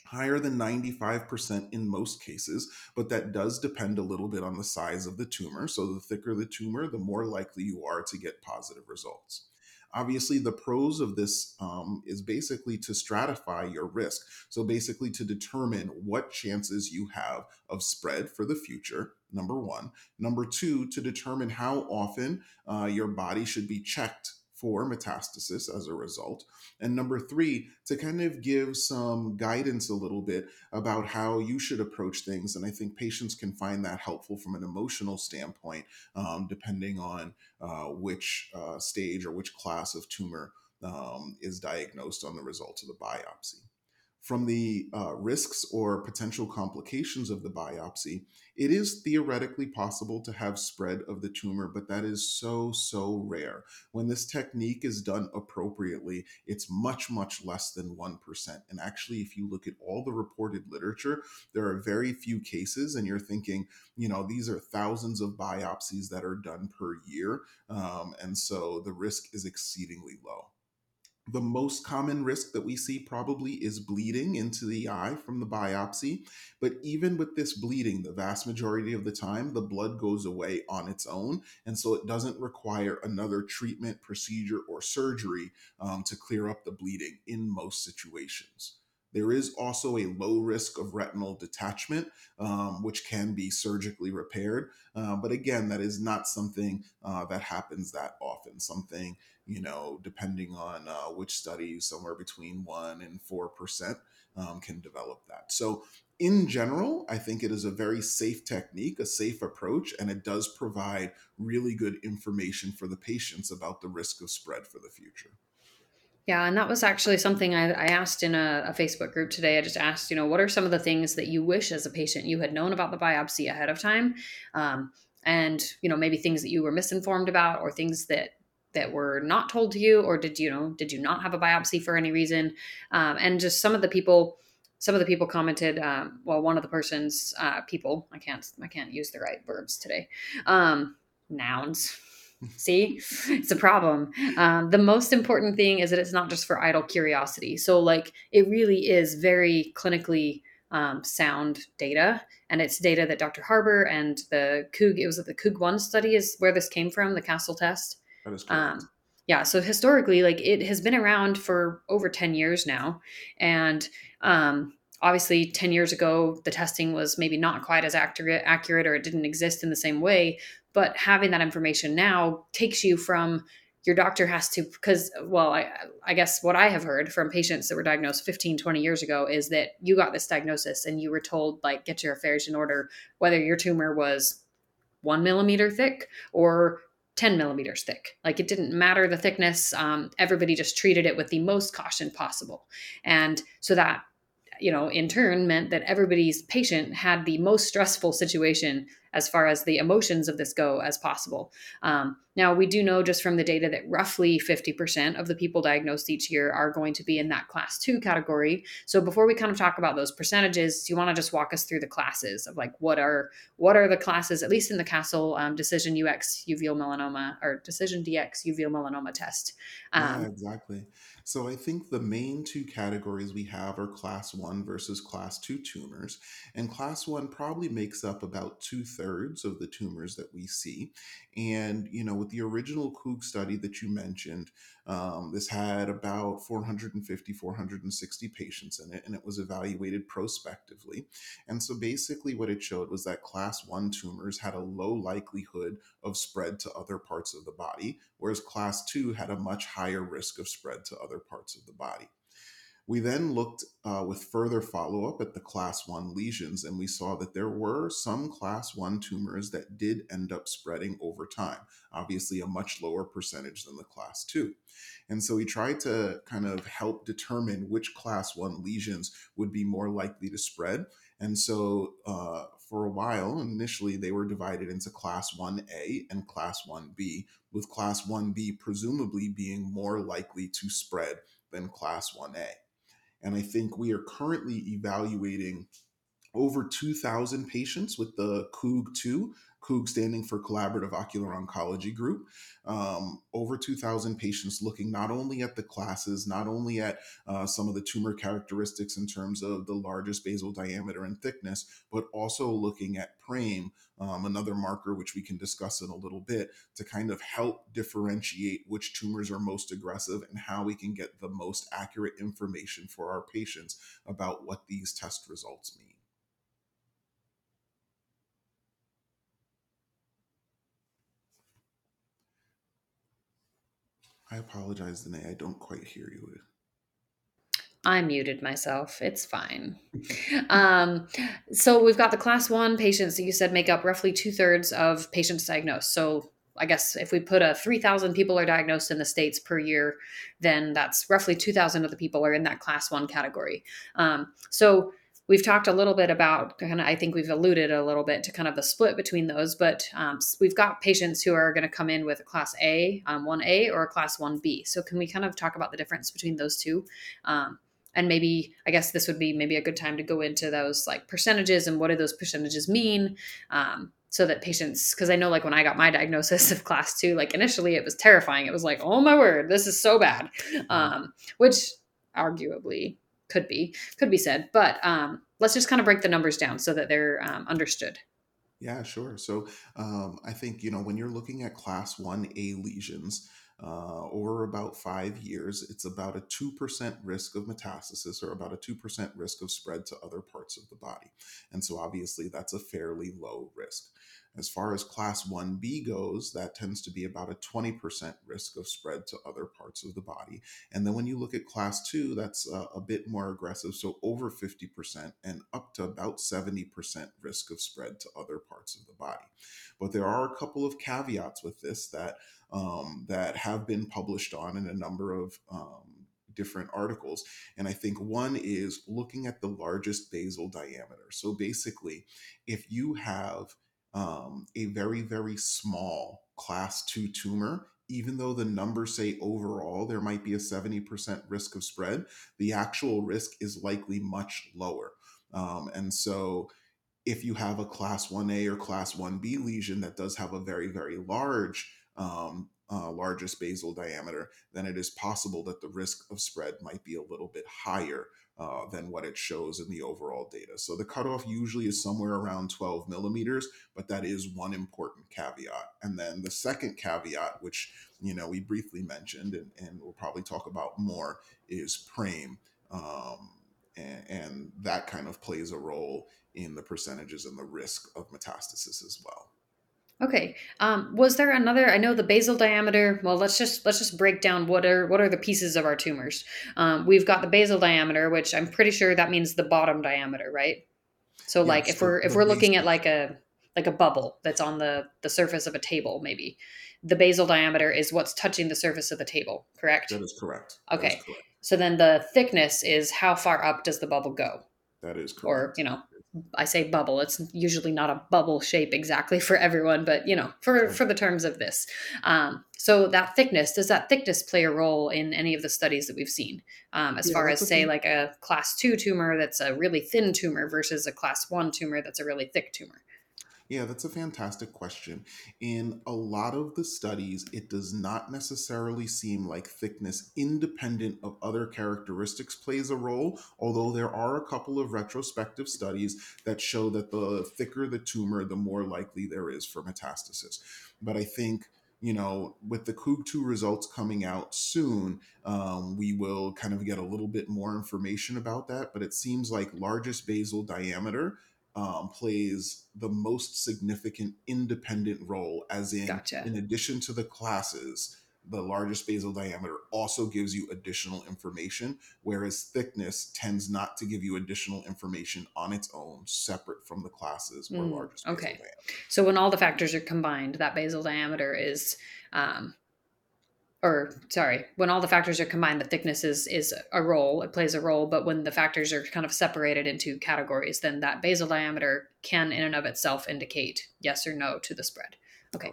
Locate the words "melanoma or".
216.76-217.62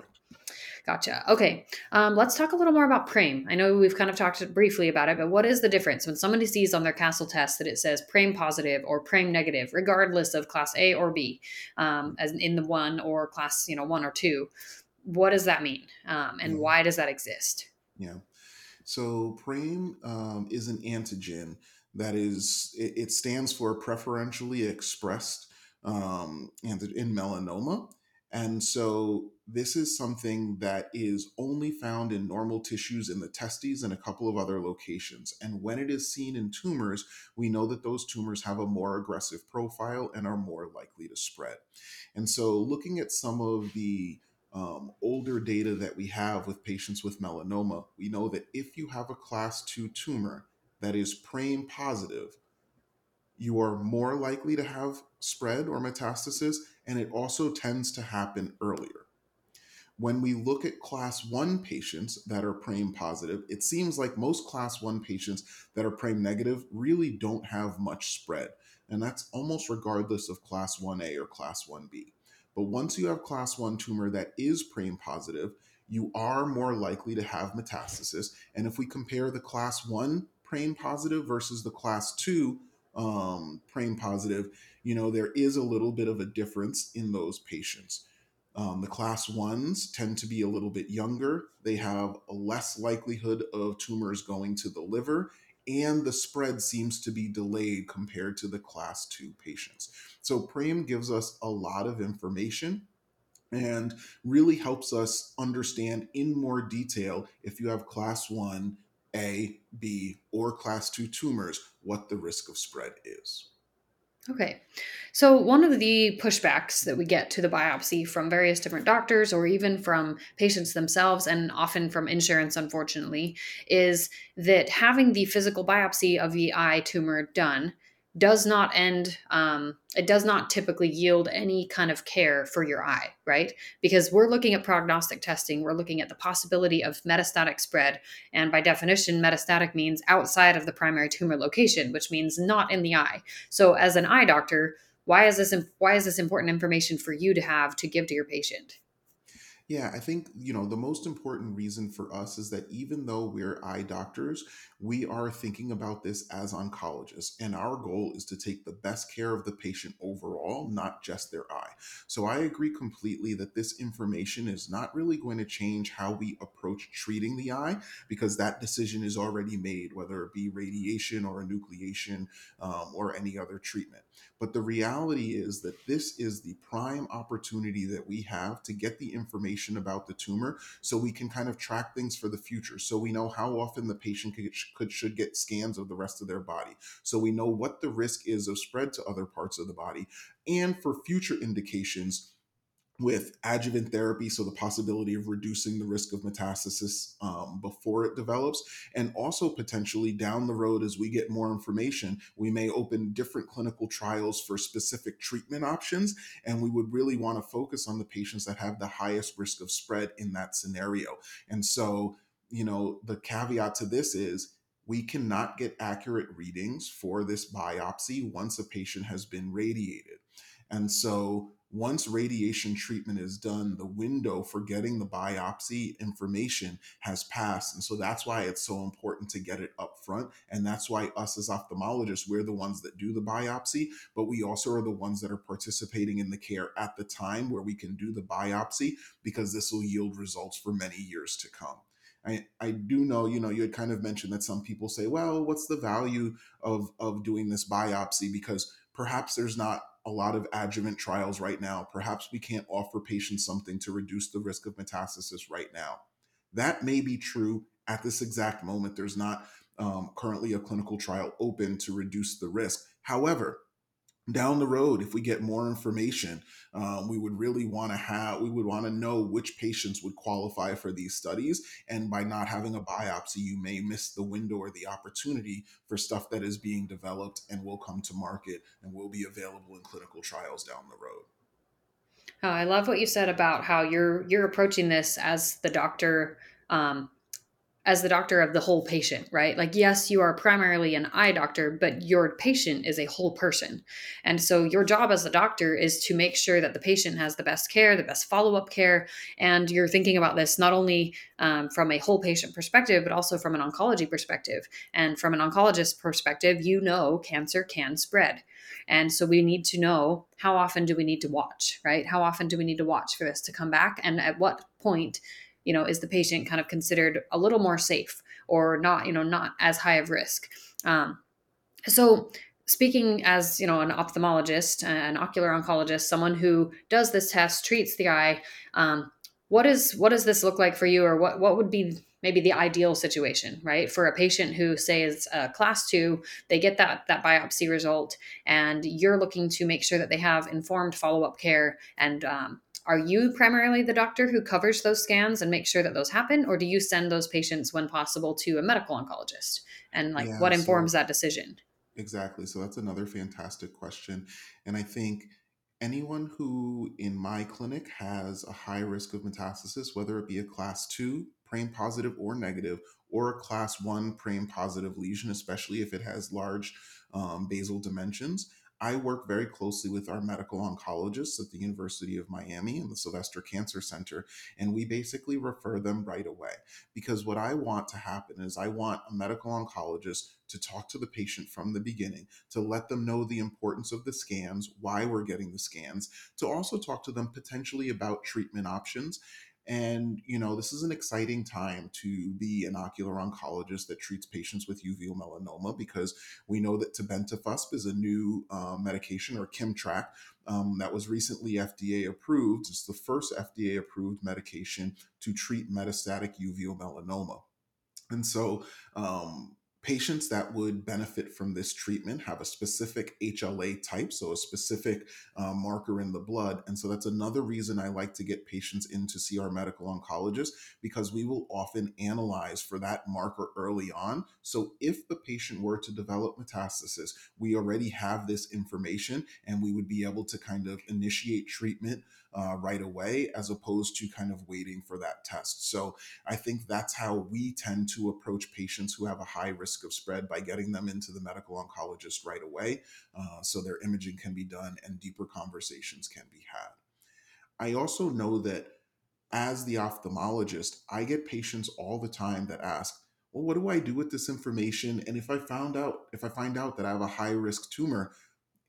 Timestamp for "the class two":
98.48-99.34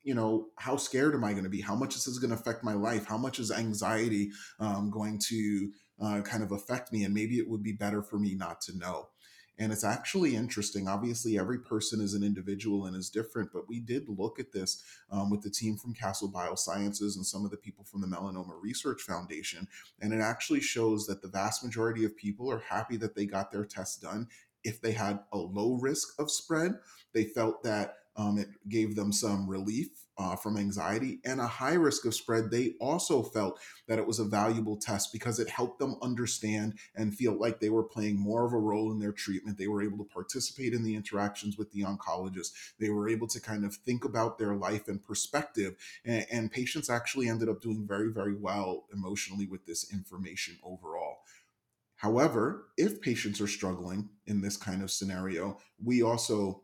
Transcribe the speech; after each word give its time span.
you 0.04 0.14
know, 0.14 0.48
how 0.56 0.76
scared 0.76 1.14
am 1.14 1.24
I 1.24 1.32
going 1.32 1.44
to 1.44 1.50
be? 1.50 1.62
How 1.62 1.74
much 1.74 1.96
is 1.96 2.04
this 2.04 2.18
going 2.18 2.30
to 2.30 2.36
affect 2.36 2.62
my 2.62 2.74
life? 2.74 3.06
How 3.06 3.18
much 3.18 3.38
is 3.38 3.50
anxiety 3.50 4.30
um, 4.60 4.90
going 4.90 5.18
to 5.30 5.72
uh, 6.00 6.20
kind 6.20 6.42
of 6.42 6.52
affect 6.52 6.92
me? 6.92 7.04
And 7.04 7.14
maybe 7.14 7.38
it 7.38 7.48
would 7.48 7.62
be 7.62 7.72
better 7.72 8.02
for 8.02 8.18
me 8.18 8.34
not 8.34 8.60
to 8.62 8.76
know. 8.76 9.08
And 9.56 9.72
it's 9.72 9.84
actually 9.84 10.34
interesting. 10.34 10.88
Obviously, 10.88 11.38
every 11.38 11.60
person 11.60 12.00
is 12.00 12.12
an 12.12 12.24
individual 12.24 12.86
and 12.86 12.96
is 12.96 13.08
different, 13.08 13.50
but 13.52 13.68
we 13.68 13.78
did 13.78 14.08
look 14.08 14.40
at 14.40 14.52
this 14.52 14.82
um, 15.10 15.30
with 15.30 15.42
the 15.42 15.50
team 15.50 15.76
from 15.76 15.94
Castle 15.94 16.30
Biosciences 16.30 17.14
and 17.14 17.24
some 17.24 17.44
of 17.44 17.52
the 17.52 17.56
people 17.56 17.84
from 17.84 18.00
the 18.00 18.06
Melanoma 18.08 18.60
Research 18.60 19.02
Foundation. 19.02 19.68
And 20.00 20.12
it 20.12 20.20
actually 20.20 20.60
shows 20.60 21.06
that 21.06 21.22
the 21.22 21.28
vast 21.28 21.64
majority 21.64 22.04
of 22.04 22.16
people 22.16 22.50
are 22.50 22.64
happy 22.68 22.96
that 22.96 23.14
they 23.14 23.26
got 23.26 23.52
their 23.52 23.64
test 23.64 24.02
done. 24.02 24.26
If 24.64 24.80
they 24.80 24.92
had 24.92 25.20
a 25.32 25.38
low 25.38 25.74
risk 25.74 26.08
of 26.18 26.32
spread, 26.32 26.74
they 27.12 27.24
felt 27.24 27.62
that 27.62 27.98
um, 28.16 28.38
it 28.38 28.48
gave 28.68 28.96
them 28.96 29.12
some 29.12 29.48
relief 29.48 29.88
uh, 30.16 30.36
from 30.36 30.56
anxiety 30.56 31.18
and 31.24 31.40
a 31.40 31.46
high 31.46 31.74
risk 31.74 32.04
of 32.04 32.14
spread. 32.14 32.50
They 32.50 32.74
also 32.80 33.22
felt 33.22 33.58
that 33.88 33.98
it 33.98 34.06
was 34.06 34.20
a 34.20 34.24
valuable 34.24 34.76
test 34.76 35.12
because 35.12 35.40
it 35.40 35.48
helped 35.48 35.80
them 35.80 35.96
understand 36.02 36.74
and 36.94 37.14
feel 37.14 37.38
like 37.38 37.58
they 37.58 37.70
were 37.70 37.82
playing 37.82 38.18
more 38.18 38.44
of 38.44 38.52
a 38.52 38.58
role 38.58 38.92
in 38.92 39.00
their 39.00 39.12
treatment. 39.12 39.58
They 39.58 39.66
were 39.66 39.82
able 39.82 39.98
to 39.98 40.04
participate 40.04 40.72
in 40.72 40.84
the 40.84 40.94
interactions 40.94 41.58
with 41.58 41.72
the 41.72 41.82
oncologist. 41.82 42.52
They 42.78 42.90
were 42.90 43.08
able 43.08 43.26
to 43.28 43.40
kind 43.40 43.64
of 43.64 43.74
think 43.74 44.04
about 44.04 44.38
their 44.38 44.54
life 44.54 44.86
and 44.86 45.02
perspective. 45.02 45.74
And, 46.04 46.26
and 46.30 46.52
patients 46.52 46.88
actually 46.88 47.28
ended 47.28 47.48
up 47.48 47.60
doing 47.60 47.86
very, 47.86 48.12
very 48.12 48.34
well 48.34 48.86
emotionally 48.92 49.46
with 49.46 49.66
this 49.66 49.92
information 49.92 50.58
overall. 50.62 51.18
However, 51.96 52.68
if 52.76 53.00
patients 53.00 53.40
are 53.40 53.46
struggling 53.46 54.10
in 54.26 54.42
this 54.42 54.56
kind 54.56 54.82
of 54.82 54.90
scenario, 54.90 55.58
we 55.82 56.02
also 56.02 56.63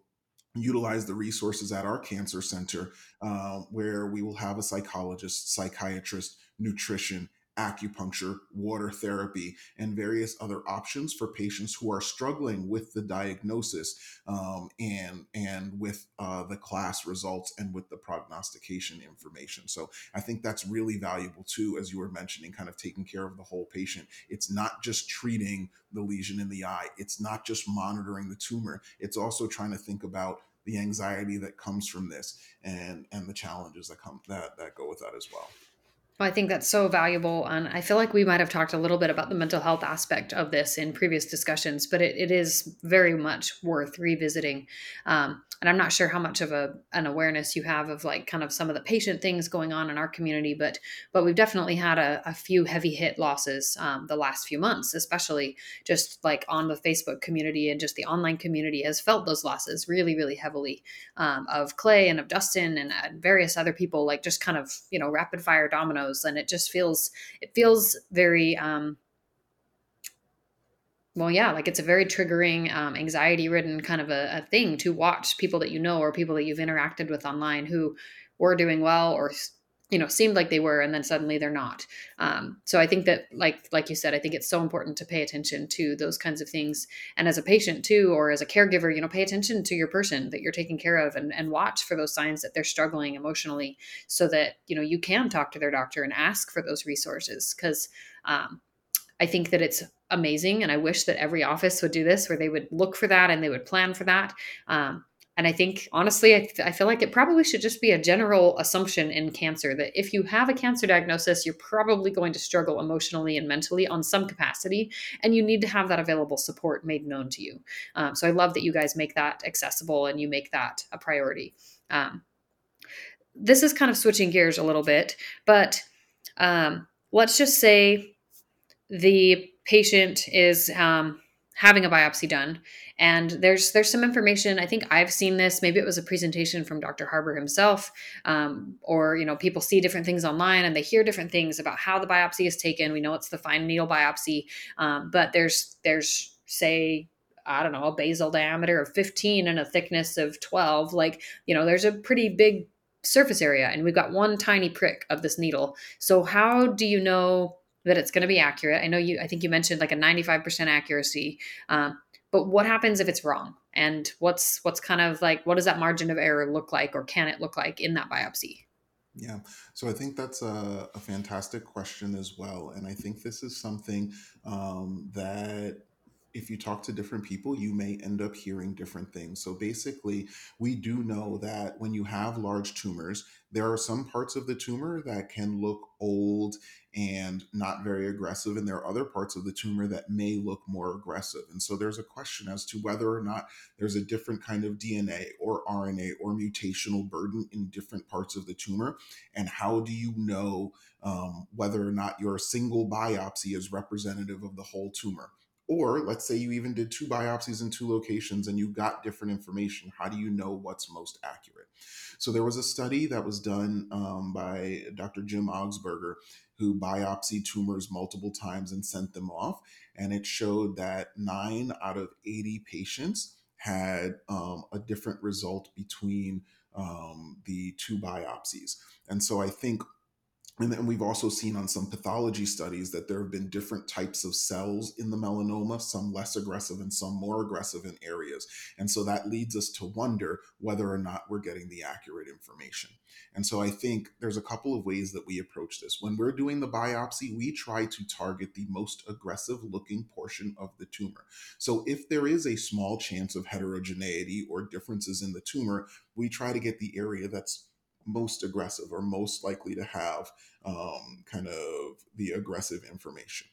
utilize 0.54 1.06
the 1.06 1.14
resources 1.14 1.72
at 1.72 1.84
our 1.84 1.98
cancer 1.98 2.42
center 2.42 2.92
uh, 3.22 3.60
where 3.70 4.06
we 4.06 4.22
will 4.22 4.34
have 4.34 4.58
a 4.58 4.62
psychologist 4.62 5.54
psychiatrist 5.54 6.38
nutrition 6.58 7.28
acupuncture, 7.60 8.38
water 8.54 8.90
therapy, 8.90 9.56
and 9.76 9.94
various 9.94 10.36
other 10.40 10.62
options 10.66 11.12
for 11.12 11.28
patients 11.28 11.74
who 11.74 11.92
are 11.92 12.00
struggling 12.00 12.68
with 12.68 12.92
the 12.94 13.02
diagnosis 13.02 14.20
um, 14.26 14.70
and 14.80 15.26
and 15.34 15.78
with 15.78 16.06
uh, 16.18 16.42
the 16.44 16.56
class 16.56 17.06
results 17.06 17.52
and 17.58 17.74
with 17.74 17.88
the 17.90 17.96
prognostication 17.96 19.00
information. 19.02 19.68
So 19.68 19.90
I 20.14 20.20
think 20.20 20.42
that's 20.42 20.66
really 20.66 20.96
valuable 20.96 21.44
too, 21.44 21.76
as 21.78 21.92
you 21.92 21.98
were 21.98 22.10
mentioning, 22.10 22.52
kind 22.52 22.68
of 22.68 22.76
taking 22.76 23.04
care 23.04 23.26
of 23.26 23.36
the 23.36 23.42
whole 23.42 23.66
patient. 23.66 24.08
It's 24.28 24.50
not 24.50 24.82
just 24.82 25.08
treating 25.08 25.68
the 25.92 26.02
lesion 26.02 26.40
in 26.40 26.48
the 26.48 26.64
eye. 26.64 26.86
It's 26.96 27.20
not 27.20 27.44
just 27.44 27.68
monitoring 27.68 28.30
the 28.30 28.36
tumor. 28.36 28.80
It's 28.98 29.16
also 29.16 29.46
trying 29.46 29.72
to 29.72 29.78
think 29.78 30.02
about 30.02 30.40
the 30.64 30.78
anxiety 30.78 31.36
that 31.38 31.56
comes 31.56 31.88
from 31.88 32.08
this 32.08 32.38
and 32.62 33.06
and 33.12 33.28
the 33.28 33.32
challenges 33.32 33.88
that 33.88 34.00
come 34.00 34.20
that 34.28 34.56
that 34.58 34.74
go 34.74 34.88
with 34.88 35.00
that 35.00 35.14
as 35.16 35.28
well. 35.32 35.48
Well, 36.20 36.28
I 36.28 36.32
think 36.32 36.50
that's 36.50 36.68
so 36.68 36.86
valuable. 36.86 37.46
And 37.46 37.66
I 37.68 37.80
feel 37.80 37.96
like 37.96 38.12
we 38.12 38.26
might 38.26 38.40
have 38.40 38.50
talked 38.50 38.74
a 38.74 38.78
little 38.78 38.98
bit 38.98 39.08
about 39.08 39.30
the 39.30 39.34
mental 39.34 39.58
health 39.58 39.82
aspect 39.82 40.34
of 40.34 40.50
this 40.50 40.76
in 40.76 40.92
previous 40.92 41.24
discussions, 41.24 41.86
but 41.86 42.02
it, 42.02 42.14
it 42.14 42.30
is 42.30 42.76
very 42.82 43.14
much 43.14 43.54
worth 43.62 43.98
revisiting. 43.98 44.66
Um, 45.06 45.42
and 45.60 45.68
I'm 45.68 45.76
not 45.76 45.92
sure 45.92 46.08
how 46.08 46.18
much 46.18 46.40
of 46.40 46.52
a 46.52 46.74
an 46.94 47.06
awareness 47.06 47.54
you 47.54 47.62
have 47.64 47.90
of 47.90 48.02
like 48.02 48.26
kind 48.26 48.42
of 48.42 48.52
some 48.52 48.70
of 48.70 48.74
the 48.74 48.80
patient 48.80 49.20
things 49.20 49.48
going 49.48 49.74
on 49.74 49.90
in 49.90 49.98
our 49.98 50.08
community, 50.08 50.54
but 50.54 50.78
but 51.12 51.22
we've 51.22 51.34
definitely 51.34 51.76
had 51.76 51.98
a, 51.98 52.22
a 52.24 52.32
few 52.32 52.64
heavy 52.64 52.94
hit 52.94 53.18
losses 53.18 53.76
um, 53.78 54.06
the 54.06 54.16
last 54.16 54.48
few 54.48 54.58
months, 54.58 54.94
especially 54.94 55.56
just 55.84 56.24
like 56.24 56.46
on 56.48 56.68
the 56.68 56.76
Facebook 56.76 57.20
community 57.20 57.70
and 57.70 57.78
just 57.78 57.94
the 57.94 58.06
online 58.06 58.38
community 58.38 58.82
has 58.82 59.00
felt 59.00 59.26
those 59.26 59.44
losses 59.44 59.86
really 59.86 60.16
really 60.16 60.36
heavily 60.36 60.82
um, 61.18 61.46
of 61.52 61.76
Clay 61.76 62.08
and 62.08 62.18
of 62.18 62.28
Dustin 62.28 62.78
and, 62.78 62.90
and 63.04 63.22
various 63.22 63.58
other 63.58 63.74
people, 63.74 64.06
like 64.06 64.22
just 64.22 64.40
kind 64.40 64.56
of 64.56 64.72
you 64.90 64.98
know 64.98 65.10
rapid 65.10 65.42
fire 65.42 65.68
dominoes, 65.68 66.09
and 66.24 66.38
it 66.38 66.48
just 66.48 66.70
feels 66.70 67.10
it 67.40 67.52
feels 67.54 67.98
very 68.10 68.56
um, 68.56 68.96
well, 71.14 71.30
yeah, 71.30 71.52
like 71.52 71.66
it's 71.66 71.80
a 71.80 71.84
very 71.84 72.06
triggering, 72.06 72.72
um, 72.74 72.94
anxiety 72.94 73.48
ridden 73.48 73.80
kind 73.80 74.00
of 74.00 74.10
a, 74.10 74.38
a, 74.38 74.46
thing 74.46 74.76
to 74.78 74.92
watch 74.92 75.38
people 75.38 75.58
that 75.60 75.72
you 75.72 75.78
know 75.80 75.98
or 75.98 76.12
people 76.12 76.36
that 76.36 76.44
you've 76.44 76.58
interacted 76.58 77.10
with 77.10 77.26
online 77.26 77.66
who 77.66 77.96
were 78.38 78.54
doing 78.54 78.80
well 78.80 79.12
or 79.12 79.32
you 79.90 79.98
know 79.98 80.06
seemed 80.06 80.34
like 80.34 80.50
they 80.50 80.60
were 80.60 80.80
and 80.80 80.94
then 80.94 81.02
suddenly 81.02 81.38
they're 81.38 81.50
not 81.50 81.86
um, 82.18 82.60
so 82.64 82.78
i 82.80 82.86
think 82.86 83.06
that 83.06 83.26
like 83.32 83.68
like 83.72 83.90
you 83.90 83.96
said 83.96 84.14
i 84.14 84.18
think 84.18 84.34
it's 84.34 84.48
so 84.48 84.62
important 84.62 84.96
to 84.96 85.04
pay 85.04 85.22
attention 85.22 85.66
to 85.68 85.96
those 85.96 86.16
kinds 86.16 86.40
of 86.40 86.48
things 86.48 86.86
and 87.16 87.28
as 87.28 87.38
a 87.38 87.42
patient 87.42 87.84
too 87.84 88.12
or 88.12 88.30
as 88.30 88.40
a 88.40 88.46
caregiver 88.46 88.94
you 88.94 89.00
know 89.00 89.08
pay 89.08 89.22
attention 89.22 89.62
to 89.62 89.74
your 89.74 89.88
person 89.88 90.30
that 90.30 90.40
you're 90.40 90.52
taking 90.52 90.78
care 90.78 90.96
of 90.96 91.16
and, 91.16 91.32
and 91.34 91.50
watch 91.50 91.84
for 91.84 91.96
those 91.96 92.14
signs 92.14 92.42
that 92.42 92.54
they're 92.54 92.64
struggling 92.64 93.14
emotionally 93.14 93.76
so 94.06 94.28
that 94.28 94.54
you 94.66 94.76
know 94.76 94.82
you 94.82 94.98
can 94.98 95.28
talk 95.28 95.52
to 95.52 95.58
their 95.58 95.70
doctor 95.70 96.02
and 96.02 96.12
ask 96.12 96.50
for 96.50 96.62
those 96.62 96.86
resources 96.86 97.54
because 97.54 97.88
um, 98.24 98.60
I 99.20 99.26
think 99.26 99.50
that 99.50 99.60
it's 99.60 99.82
amazing. 100.10 100.62
And 100.62 100.72
I 100.72 100.76
wish 100.76 101.04
that 101.04 101.20
every 101.20 101.44
office 101.44 101.82
would 101.82 101.92
do 101.92 102.04
this 102.04 102.28
where 102.28 102.38
they 102.38 102.48
would 102.48 102.68
look 102.70 102.96
for 102.96 103.06
that 103.06 103.30
and 103.30 103.42
they 103.42 103.50
would 103.50 103.66
plan 103.66 103.94
for 103.94 104.04
that. 104.04 104.34
Um, 104.66 105.04
and 105.40 105.46
I 105.46 105.52
think, 105.52 105.88
honestly, 105.90 106.34
I, 106.34 106.46
I, 106.62 106.70
feel 106.70 106.86
like 106.86 107.00
it 107.00 107.12
probably 107.12 107.44
should 107.44 107.62
just 107.62 107.80
be 107.80 107.92
a 107.92 107.98
general 107.98 108.58
assumption 108.58 109.10
in 109.10 109.30
cancer 109.30 109.74
that 109.74 109.98
if 109.98 110.12
you 110.12 110.22
have 110.24 110.50
a 110.50 110.52
cancer 110.52 110.86
diagnosis, 110.86 111.46
you're 111.46 111.54
probably 111.54 112.10
going 112.10 112.34
to 112.34 112.38
struggle 112.38 112.78
emotionally 112.78 113.38
and 113.38 113.48
mentally 113.48 113.86
on 113.86 114.02
some 114.02 114.28
capacity, 114.28 114.92
and 115.22 115.34
you 115.34 115.42
need 115.42 115.62
to 115.62 115.66
have 115.66 115.88
that 115.88 115.98
available 115.98 116.36
support 116.36 116.84
made 116.84 117.06
known 117.06 117.30
to 117.30 117.42
you. 117.42 117.58
Um, 117.94 118.14
so 118.14 118.28
I 118.28 118.32
love 118.32 118.52
that 118.52 118.62
you 118.62 118.70
guys 118.70 118.96
make 118.96 119.14
that 119.14 119.42
accessible 119.46 120.04
and 120.04 120.20
you 120.20 120.28
make 120.28 120.50
that 120.52 120.84
a 120.92 120.98
priority. 120.98 121.54
Um, 121.88 122.20
this 123.34 123.62
is 123.62 123.72
kind 123.72 123.90
of 123.90 123.96
switching 123.96 124.28
gears 124.28 124.58
a 124.58 124.62
little 124.62 124.82
bit, 124.82 125.16
but 125.46 125.82
um, 126.36 126.86
let's 127.12 127.38
just 127.38 127.58
say 127.58 128.14
the 128.90 129.48
patient 129.64 130.28
is 130.28 130.70
um, 130.76 131.18
having 131.60 131.84
a 131.84 131.90
biopsy 131.90 132.26
done 132.26 132.58
and 132.98 133.32
there's 133.32 133.72
there's 133.72 133.90
some 133.90 134.02
information 134.02 134.58
i 134.58 134.64
think 134.64 134.82
i've 134.90 135.12
seen 135.12 135.36
this 135.36 135.60
maybe 135.60 135.78
it 135.78 135.84
was 135.84 135.98
a 135.98 136.02
presentation 136.02 136.64
from 136.64 136.80
dr 136.80 137.04
harbour 137.04 137.34
himself 137.34 137.92
um, 138.24 138.76
or 138.80 139.18
you 139.18 139.26
know 139.26 139.36
people 139.36 139.60
see 139.60 139.78
different 139.78 140.06
things 140.06 140.24
online 140.24 140.64
and 140.64 140.74
they 140.74 140.80
hear 140.80 141.04
different 141.04 141.30
things 141.30 141.58
about 141.58 141.78
how 141.78 141.98
the 141.98 142.06
biopsy 142.06 142.46
is 142.46 142.56
taken 142.56 142.92
we 142.92 143.00
know 143.00 143.12
it's 143.12 143.28
the 143.28 143.36
fine 143.36 143.66
needle 143.66 143.86
biopsy 143.86 144.46
um, 144.78 145.10
but 145.10 145.34
there's 145.34 145.76
there's 145.84 146.38
say 146.46 147.06
I 147.46 147.62
don't 147.62 147.72
know, 147.72 147.84
a 147.84 147.96
basal 147.96 148.30
diameter 148.30 148.80
of 148.80 148.92
15 148.92 149.48
and 149.48 149.58
a 149.58 149.64
thickness 149.64 150.18
of 150.18 150.38
12, 150.40 150.92
like, 150.92 151.22
you 151.46 151.54
know, 151.54 151.64
there's 151.64 151.86
a 151.86 151.92
pretty 151.92 152.28
big 152.28 152.66
surface 153.02 153.40
area 153.40 153.68
and 153.68 153.82
we've 153.82 153.94
got 153.94 154.12
one 154.12 154.36
tiny 154.36 154.68
prick 154.68 155.06
of 155.10 155.22
this 155.22 155.38
needle. 155.38 155.74
So 155.98 156.22
how 156.22 156.66
do 156.66 156.86
you 156.86 157.00
know 157.00 157.56
that 157.84 157.96
it's 157.96 158.10
going 158.10 158.22
to 158.22 158.28
be 158.28 158.38
accurate? 158.38 158.82
I 158.82 158.86
know 158.86 158.98
you, 158.98 159.18
I 159.20 159.26
think 159.26 159.42
you 159.42 159.48
mentioned 159.48 159.80
like 159.80 159.92
a 159.92 159.96
95% 159.96 160.66
accuracy. 160.66 161.38
Um, 161.68 161.98
but 162.30 162.44
what 162.44 162.66
happens 162.66 163.00
if 163.00 163.08
it's 163.08 163.24
wrong? 163.24 163.54
And 163.74 164.10
what's 164.18 164.60
what's 164.64 164.80
kind 164.80 165.00
of 165.00 165.22
like 165.22 165.44
what 165.46 165.56
does 165.56 165.64
that 165.64 165.78
margin 165.78 166.10
of 166.10 166.18
error 166.18 166.52
look 166.52 166.72
like 166.72 166.94
or 166.94 167.04
can 167.04 167.28
it 167.28 167.40
look 167.40 167.56
like 167.56 167.80
in 167.80 167.94
that 167.94 168.10
biopsy? 168.10 168.64
Yeah, 169.14 169.40
so 169.74 169.88
I 169.88 169.92
think 169.92 170.16
that's 170.16 170.40
a, 170.42 170.88
a 170.94 170.98
fantastic 171.00 171.64
question 171.64 172.14
as 172.14 172.38
well. 172.38 172.72
And 172.76 172.86
I 172.86 172.94
think 172.94 173.22
this 173.22 173.42
is 173.42 173.60
something 173.60 174.12
um, 174.44 175.10
that 175.14 175.82
if 176.32 176.48
you 176.48 176.56
talk 176.56 176.82
to 176.84 176.92
different 176.92 177.24
people, 177.24 177.56
you 177.56 177.74
may 177.74 177.98
end 178.02 178.22
up 178.22 178.34
hearing 178.34 178.74
different 178.74 179.12
things. 179.12 179.42
So 179.42 179.54
basically, 179.54 180.28
we 180.58 180.74
do 180.74 181.02
know 181.02 181.38
that 181.38 181.80
when 181.80 181.92
you 181.92 182.04
have 182.04 182.38
large 182.38 182.74
tumors, 182.74 183.24
there 183.52 183.70
are 183.70 183.76
some 183.76 184.04
parts 184.04 184.36
of 184.36 184.46
the 184.46 184.54
tumor 184.54 185.02
that 185.02 185.28
can 185.28 185.60
look 185.60 185.88
old 186.00 186.54
and 186.94 187.44
not 187.52 187.82
very 187.82 188.06
aggressive, 188.06 188.56
and 188.56 188.66
there 188.66 188.76
are 188.76 188.86
other 188.86 189.04
parts 189.04 189.34
of 189.34 189.44
the 189.44 189.52
tumor 189.52 189.88
that 189.88 190.08
may 190.08 190.36
look 190.36 190.62
more 190.68 190.94
aggressive. 190.94 191.42
And 191.50 191.60
so 191.60 191.76
there's 191.76 191.98
a 191.98 192.04
question 192.04 192.48
as 192.48 192.64
to 192.66 192.78
whether 192.78 193.12
or 193.12 193.22
not 193.22 193.48
there's 193.78 193.96
a 193.96 194.04
different 194.04 194.44
kind 194.44 194.64
of 194.64 194.74
DNA 194.74 195.26
or 195.40 195.64
RNA 195.64 196.12
or 196.20 196.32
mutational 196.32 197.08
burden 197.08 197.48
in 197.52 197.70
different 197.70 198.08
parts 198.08 198.36
of 198.36 198.46
the 198.46 198.54
tumor. 198.54 198.98
And 199.34 199.48
how 199.48 199.80
do 199.80 199.92
you 199.92 200.14
know 200.16 200.72
um, 201.02 201.48
whether 201.54 201.86
or 201.86 201.92
not 201.92 202.20
your 202.20 202.38
single 202.38 202.88
biopsy 202.88 203.56
is 203.56 203.72
representative 203.72 204.42
of 204.42 204.56
the 204.56 204.62
whole 204.62 204.90
tumor? 204.90 205.30
Or 205.70 206.00
let's 206.00 206.26
say 206.26 206.34
you 206.34 206.50
even 206.50 206.74
did 206.74 206.90
two 206.90 207.06
biopsies 207.06 207.62
in 207.62 207.70
two 207.70 207.88
locations 207.88 208.48
and 208.48 208.58
you 208.58 208.66
got 208.66 209.04
different 209.04 209.30
information. 209.30 209.92
How 209.96 210.08
do 210.08 210.18
you 210.18 210.28
know 210.28 210.50
what's 210.50 210.90
most 210.90 211.16
accurate? 211.22 211.68
So 212.18 212.32
there 212.32 212.42
was 212.42 212.56
a 212.56 212.62
study 212.64 213.06
that 213.06 213.24
was 213.24 213.38
done 213.38 213.86
um, 213.92 214.32
by 214.32 214.82
Dr. 214.96 215.22
Jim 215.22 215.46
Augsburger 215.46 216.14
who 216.58 216.74
biopsied 216.74 217.44
tumors 217.44 217.88
multiple 217.88 218.32
times 218.32 218.72
and 218.72 218.84
sent 218.84 219.14
them 219.14 219.30
off. 219.30 219.60
And 219.94 220.12
it 220.12 220.26
showed 220.26 220.76
that 220.76 221.10
nine 221.16 221.70
out 221.80 221.96
of 221.96 222.08
80 222.26 222.64
patients 222.68 223.36
had 223.54 224.16
um, 224.28 224.64
a 224.72 224.80
different 224.80 225.22
result 225.22 225.68
between 225.76 226.42
um, 226.74 227.36
the 227.44 227.76
two 227.78 227.96
biopsies. 227.98 228.74
And 229.08 229.22
so 229.22 229.40
I 229.40 229.50
think 229.50 229.84
and 230.60 230.70
then 230.70 230.84
we've 230.84 231.00
also 231.00 231.30
seen 231.30 231.56
on 231.56 231.68
some 231.68 231.88
pathology 231.88 232.44
studies 232.44 232.90
that 232.90 233.08
there 233.08 233.22
have 233.22 233.30
been 233.30 233.48
different 233.48 233.88
types 233.88 234.24
of 234.24 234.34
cells 234.34 234.94
in 234.98 235.10
the 235.10 235.16
melanoma, 235.16 235.80
some 235.80 236.12
less 236.12 236.36
aggressive 236.36 236.80
and 236.80 236.92
some 236.92 237.14
more 237.14 237.42
aggressive 237.42 237.86
in 237.86 237.96
areas. 238.02 238.46
And 238.78 238.90
so 238.90 239.02
that 239.04 239.28
leads 239.28 239.56
us 239.56 239.70
to 239.72 239.86
wonder 239.86 240.40
whether 240.58 240.90
or 240.90 240.98
not 240.98 241.22
we're 241.30 241.40
getting 241.40 241.68
the 241.68 241.82
accurate 241.82 242.28
information. 242.28 242.90
And 243.34 243.46
so 243.46 243.62
I 243.62 243.70
think 243.70 244.10
there's 244.20 244.36
a 244.36 244.42
couple 244.42 244.76
of 244.76 244.84
ways 244.84 245.12
that 245.12 245.26
we 245.26 245.38
approach 245.38 245.80
this. 245.80 245.98
When 246.00 246.16
we're 246.16 246.32
doing 246.32 246.60
the 246.60 246.68
biopsy, 246.68 247.34
we 247.34 247.52
try 247.52 247.86
to 247.86 248.08
target 248.08 248.54
the 248.54 248.66
most 248.68 249.04
aggressive 249.08 249.62
looking 249.62 250.04
portion 250.14 250.54
of 250.58 250.70
the 250.78 250.86
tumor. 250.86 251.24
So 251.58 251.84
if 251.86 252.08
there 252.08 252.26
is 252.26 252.46
a 252.46 252.56
small 252.56 252.98
chance 252.98 253.34
of 253.34 253.46
heterogeneity 253.46 254.46
or 254.50 254.66
differences 254.66 255.22
in 255.22 255.32
the 255.32 255.40
tumor, 255.40 255.86
we 256.14 256.28
try 256.28 256.52
to 256.52 256.60
get 256.60 256.80
the 256.80 256.92
area 256.96 257.28
that's 257.28 257.69
most 258.12 258.44
aggressive 258.44 258.86
or 258.92 259.02
most 259.02 259.44
likely 259.44 259.74
to 259.74 259.84
have 259.84 260.30
um, 260.64 261.24
kind 261.30 261.46
of 261.46 261.54
the 262.16 262.30
aggressive 262.30 262.80
information. 262.90 263.48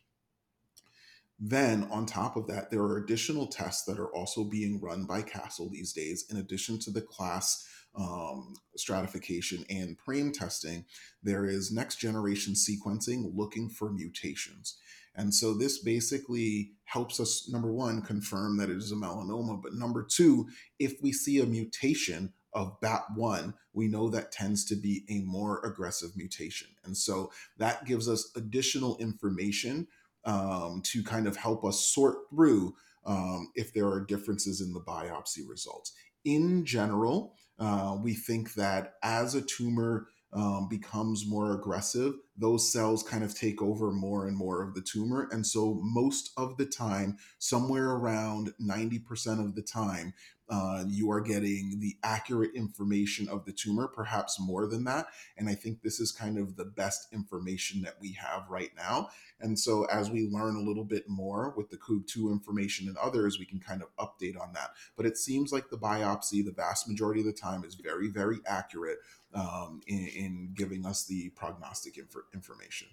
Then, 1.40 1.88
on 1.92 2.08
top 2.08 2.36
of 2.36 2.48
that, 2.48 2.72
there 2.72 2.82
are 2.82 2.98
additional 2.98 3.46
tests 3.48 3.84
that 3.86 4.00
are 4.00 4.14
also 4.16 4.44
being 4.44 4.82
run 4.82 5.06
by 5.06 5.22
Castle 5.22 5.70
these 5.70 5.94
days, 5.94 6.26
in 6.32 6.38
addition 6.38 6.80
to 6.80 6.92
the 6.92 7.02
class 7.02 7.68
um, 7.96 8.56
stratification 8.76 9.64
and 9.70 9.98
PRAME 9.98 10.32
testing. 10.32 10.86
There 11.22 11.46
is 11.46 11.72
next 11.72 11.98
generation 11.98 12.54
sequencing 12.54 13.36
looking 13.36 13.70
for 13.70 13.92
mutations. 13.92 14.78
And 15.16 15.34
so, 15.34 15.54
this 15.54 15.78
basically 15.78 16.72
helps 16.86 17.20
us, 17.20 17.48
number 17.52 17.72
one, 17.72 18.02
confirm 18.02 18.58
that 18.58 18.70
it 18.72 18.78
is 18.78 18.92
a 18.92 18.96
melanoma. 18.96 19.62
But 19.62 19.76
number 19.76 20.04
two, 20.04 20.48
if 20.80 20.96
we 21.04 21.12
see 21.12 21.40
a 21.40 21.46
mutation, 21.46 22.34
of 22.58 22.82
BAP1, 22.82 23.54
we 23.72 23.88
know 23.88 24.10
that 24.10 24.32
tends 24.32 24.66
to 24.66 24.76
be 24.76 25.06
a 25.10 25.20
more 25.20 25.64
aggressive 25.64 26.18
mutation. 26.18 26.68
And 26.84 26.98
so 26.98 27.32
that 27.58 27.86
gives 27.86 28.10
us 28.10 28.32
additional 28.36 28.98
information 28.98 29.88
um, 30.26 30.82
to 30.86 31.04
kind 31.04 31.28
of 31.28 31.38
help 31.38 31.64
us 31.64 31.86
sort 31.86 32.18
through 32.32 32.74
um, 33.06 33.52
if 33.54 33.74
there 33.74 33.88
are 33.88 34.04
differences 34.04 34.60
in 34.60 34.74
the 34.74 34.82
biopsy 34.82 35.48
results. 35.48 35.94
In 36.26 36.66
general, 36.66 37.36
uh, 37.60 37.96
we 38.02 38.16
think 38.16 38.56
that 38.56 38.96
as 39.04 39.36
a 39.36 39.42
tumor 39.42 40.08
um, 40.34 40.68
becomes 40.70 41.26
more 41.26 41.54
aggressive, 41.54 42.16
those 42.38 42.72
cells 42.72 43.02
kind 43.02 43.24
of 43.24 43.34
take 43.34 43.62
over 43.62 43.92
more 43.92 44.28
and 44.28 44.36
more 44.36 44.62
of 44.62 44.76
the 44.76 44.82
tumor. 44.82 45.28
And 45.32 45.46
so, 45.46 45.80
most 45.82 46.32
of 46.38 46.58
the 46.58 46.66
time, 46.66 47.18
somewhere 47.40 47.92
around 47.92 48.54
90% 48.62 49.40
of 49.40 49.56
the 49.56 49.62
time, 49.62 50.14
uh, 50.50 50.84
you 50.88 51.12
are 51.12 51.20
getting 51.20 51.78
the 51.80 51.98
accurate 52.04 52.52
information 52.56 53.28
of 53.28 53.44
the 53.44 53.52
tumor, 53.52 53.88
perhaps 53.88 54.40
more 54.40 54.66
than 54.66 54.86
that. 54.86 55.08
And 55.38 55.50
I 55.50 55.56
think 55.56 55.82
this 55.82 56.00
is 56.00 56.12
kind 56.12 56.38
of 56.38 56.56
the 56.56 56.64
best 56.64 57.08
information 57.12 57.82
that 57.82 57.96
we 58.00 58.14
have 58.14 58.50
right 58.50 58.72
now. 58.78 59.10
And 59.42 59.60
so, 59.60 59.86
as 59.86 60.10
we 60.10 60.30
learn 60.30 60.56
a 60.56 60.62
little 60.62 60.86
bit 60.86 61.08
more 61.08 61.54
with 61.58 61.70
the 61.70 61.78
COOG2 61.78 62.32
information 62.32 62.88
and 62.88 62.98
others, 62.98 63.40
we 63.40 63.46
can 63.46 63.60
kind 63.60 63.82
of 63.82 63.96
update 63.98 64.40
on 64.40 64.54
that. 64.54 64.72
But 64.96 65.06
it 65.06 65.18
seems 65.18 65.52
like 65.52 65.70
the 65.70 65.78
biopsy, 65.78 66.44
the 66.44 66.54
vast 66.56 66.88
majority 66.88 67.22
of 67.22 67.28
the 67.28 67.34
time, 67.34 67.64
is 67.64 67.76
very, 67.76 68.08
very 68.08 68.38
accurate 68.46 69.00
um, 69.34 69.82
in, 69.88 70.08
in, 70.08 70.50
giving 70.54 70.86
us 70.86 71.06
the 71.06 71.30
prognostic 71.36 71.98
inf- 71.98 72.16
information. 72.34 72.88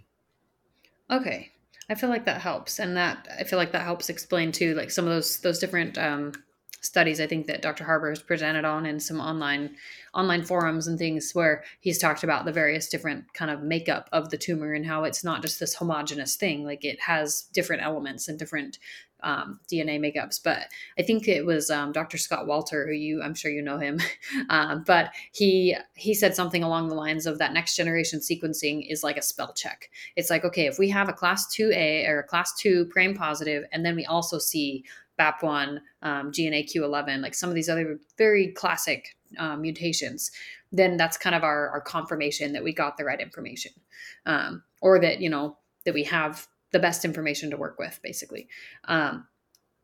Okay. 1.10 1.52
I 1.88 1.94
feel 1.94 2.08
like 2.08 2.24
that 2.24 2.40
helps, 2.40 2.78
and 2.78 2.96
that 2.96 3.28
I 3.38 3.44
feel 3.44 3.58
like 3.58 3.72
that 3.72 3.82
helps 3.82 4.08
explain 4.08 4.52
too, 4.52 4.74
like 4.74 4.90
some 4.90 5.06
of 5.06 5.10
those 5.10 5.38
those 5.40 5.58
different 5.58 5.98
um, 5.98 6.32
studies 6.84 7.20
I 7.20 7.26
think 7.26 7.46
that 7.46 7.62
Dr. 7.62 7.84
Harbour 7.84 8.10
has 8.10 8.22
presented 8.22 8.64
on 8.64 8.86
in 8.86 9.00
some 9.00 9.20
online 9.20 9.76
online 10.14 10.44
forums 10.44 10.86
and 10.86 10.98
things 10.98 11.32
where 11.32 11.64
he's 11.80 11.98
talked 11.98 12.22
about 12.22 12.44
the 12.44 12.52
various 12.52 12.88
different 12.88 13.32
kind 13.34 13.50
of 13.50 13.62
makeup 13.62 14.08
of 14.12 14.30
the 14.30 14.38
tumor 14.38 14.72
and 14.72 14.86
how 14.86 15.04
it's 15.04 15.24
not 15.24 15.42
just 15.42 15.58
this 15.58 15.74
homogenous 15.74 16.36
thing 16.36 16.64
like 16.64 16.84
it 16.84 17.00
has 17.00 17.42
different 17.52 17.82
elements 17.82 18.28
and 18.28 18.38
different 18.38 18.78
um, 19.24 19.58
DNA 19.68 19.98
makeups. 19.98 20.40
But 20.42 20.68
I 20.98 21.02
think 21.02 21.26
it 21.26 21.44
was 21.44 21.70
um, 21.70 21.90
Dr. 21.90 22.18
Scott 22.18 22.46
Walter, 22.46 22.86
who 22.86 22.92
you, 22.92 23.22
I'm 23.22 23.34
sure 23.34 23.50
you 23.50 23.62
know 23.62 23.78
him, 23.78 24.00
uh, 24.50 24.76
but 24.86 25.12
he 25.32 25.76
he 25.96 26.14
said 26.14 26.36
something 26.36 26.62
along 26.62 26.88
the 26.88 26.94
lines 26.94 27.26
of 27.26 27.38
that 27.38 27.52
next 27.52 27.74
generation 27.74 28.20
sequencing 28.20 28.86
is 28.88 29.02
like 29.02 29.16
a 29.16 29.22
spell 29.22 29.52
check. 29.54 29.90
It's 30.14 30.30
like 30.30 30.44
okay, 30.44 30.66
if 30.66 30.78
we 30.78 30.90
have 30.90 31.08
a 31.08 31.12
class 31.12 31.48
two 31.48 31.72
A 31.74 32.06
or 32.06 32.20
a 32.20 32.24
class 32.24 32.54
two 32.54 32.84
prime 32.86 33.14
positive, 33.14 33.64
and 33.72 33.84
then 33.84 33.96
we 33.96 34.04
also 34.04 34.38
see 34.38 34.84
BAP1, 35.18 35.80
um, 36.02 36.32
GNAQ11, 36.32 37.20
like 37.20 37.34
some 37.34 37.48
of 37.48 37.54
these 37.54 37.68
other 37.68 37.98
very 38.18 38.48
classic 38.48 39.16
um, 39.38 39.62
mutations, 39.62 40.30
then 40.72 40.96
that's 40.96 41.16
kind 41.16 41.36
of 41.36 41.44
our, 41.44 41.68
our 41.70 41.80
confirmation 41.80 42.52
that 42.52 42.64
we 42.64 42.72
got 42.72 42.96
the 42.96 43.04
right 43.04 43.20
information 43.20 43.72
um, 44.26 44.62
or 44.80 44.98
that, 44.98 45.20
you 45.20 45.30
know, 45.30 45.56
that 45.84 45.94
we 45.94 46.04
have 46.04 46.46
the 46.72 46.78
best 46.78 47.04
information 47.04 47.50
to 47.50 47.56
work 47.56 47.78
with, 47.78 48.00
basically. 48.02 48.48
Um, 48.86 49.26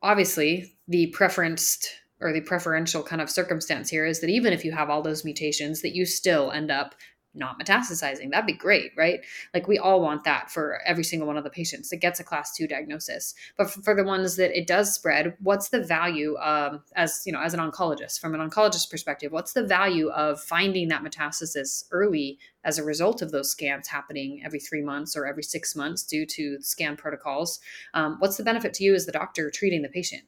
obviously, 0.01 0.75
the 0.87 1.13
preferenced 1.17 1.87
or 2.19 2.31
the 2.31 2.41
preferential 2.41 3.01
kind 3.01 3.21
of 3.21 3.29
circumstance 3.29 3.89
here 3.89 4.05
is 4.05 4.21
that 4.21 4.29
even 4.29 4.53
if 4.53 4.63
you 4.63 4.71
have 4.71 4.89
all 4.89 5.01
those 5.01 5.25
mutations, 5.25 5.81
that 5.81 5.95
you 5.95 6.05
still 6.05 6.51
end 6.51 6.69
up 6.69 6.93
not 7.33 7.59
metastasizing. 7.59 8.31
That'd 8.31 8.45
be 8.45 8.53
great, 8.53 8.91
right? 8.97 9.21
Like 9.53 9.67
we 9.67 9.77
all 9.77 10.01
want 10.01 10.23
that 10.25 10.51
for 10.51 10.79
every 10.85 11.03
single 11.03 11.27
one 11.27 11.37
of 11.37 11.43
the 11.43 11.49
patients 11.49 11.89
that 11.89 11.97
gets 11.97 12.19
a 12.19 12.23
class 12.23 12.55
two 12.55 12.67
diagnosis. 12.67 13.33
But 13.57 13.69
for, 13.69 13.95
the 13.95 14.03
ones 14.03 14.35
that 14.37 14.57
it 14.57 14.67
does 14.67 14.93
spread, 14.93 15.35
what's 15.41 15.69
the 15.69 15.83
value 15.83 16.37
as 16.95 17.21
you 17.25 17.31
know 17.31 17.41
as 17.41 17.53
an 17.53 17.59
oncologist 17.59 18.19
from 18.19 18.33
an 18.33 18.49
oncologist 18.49 18.89
perspective? 18.89 19.31
What's 19.31 19.53
the 19.53 19.65
value 19.65 20.09
of 20.09 20.41
finding 20.41 20.87
that 20.89 21.03
metastasis 21.03 21.85
early 21.91 22.39
as 22.63 22.77
a 22.77 22.83
result 22.83 23.21
of 23.21 23.31
those 23.31 23.51
scans 23.51 23.87
happening 23.87 24.41
every 24.43 24.59
three 24.59 24.81
months 24.81 25.15
or 25.15 25.25
every 25.25 25.43
six 25.43 25.75
months 25.75 26.03
due 26.03 26.25
to 26.25 26.57
scan 26.61 26.95
protocols? 26.95 27.59
Um, 27.93 28.17
what's 28.19 28.37
the 28.37 28.43
benefit 28.43 28.73
to 28.75 28.83
you 28.83 28.93
as 28.95 29.05
the 29.05 29.11
doctor 29.11 29.49
treating 29.49 29.81
the 29.81 29.89
patient? 29.89 30.23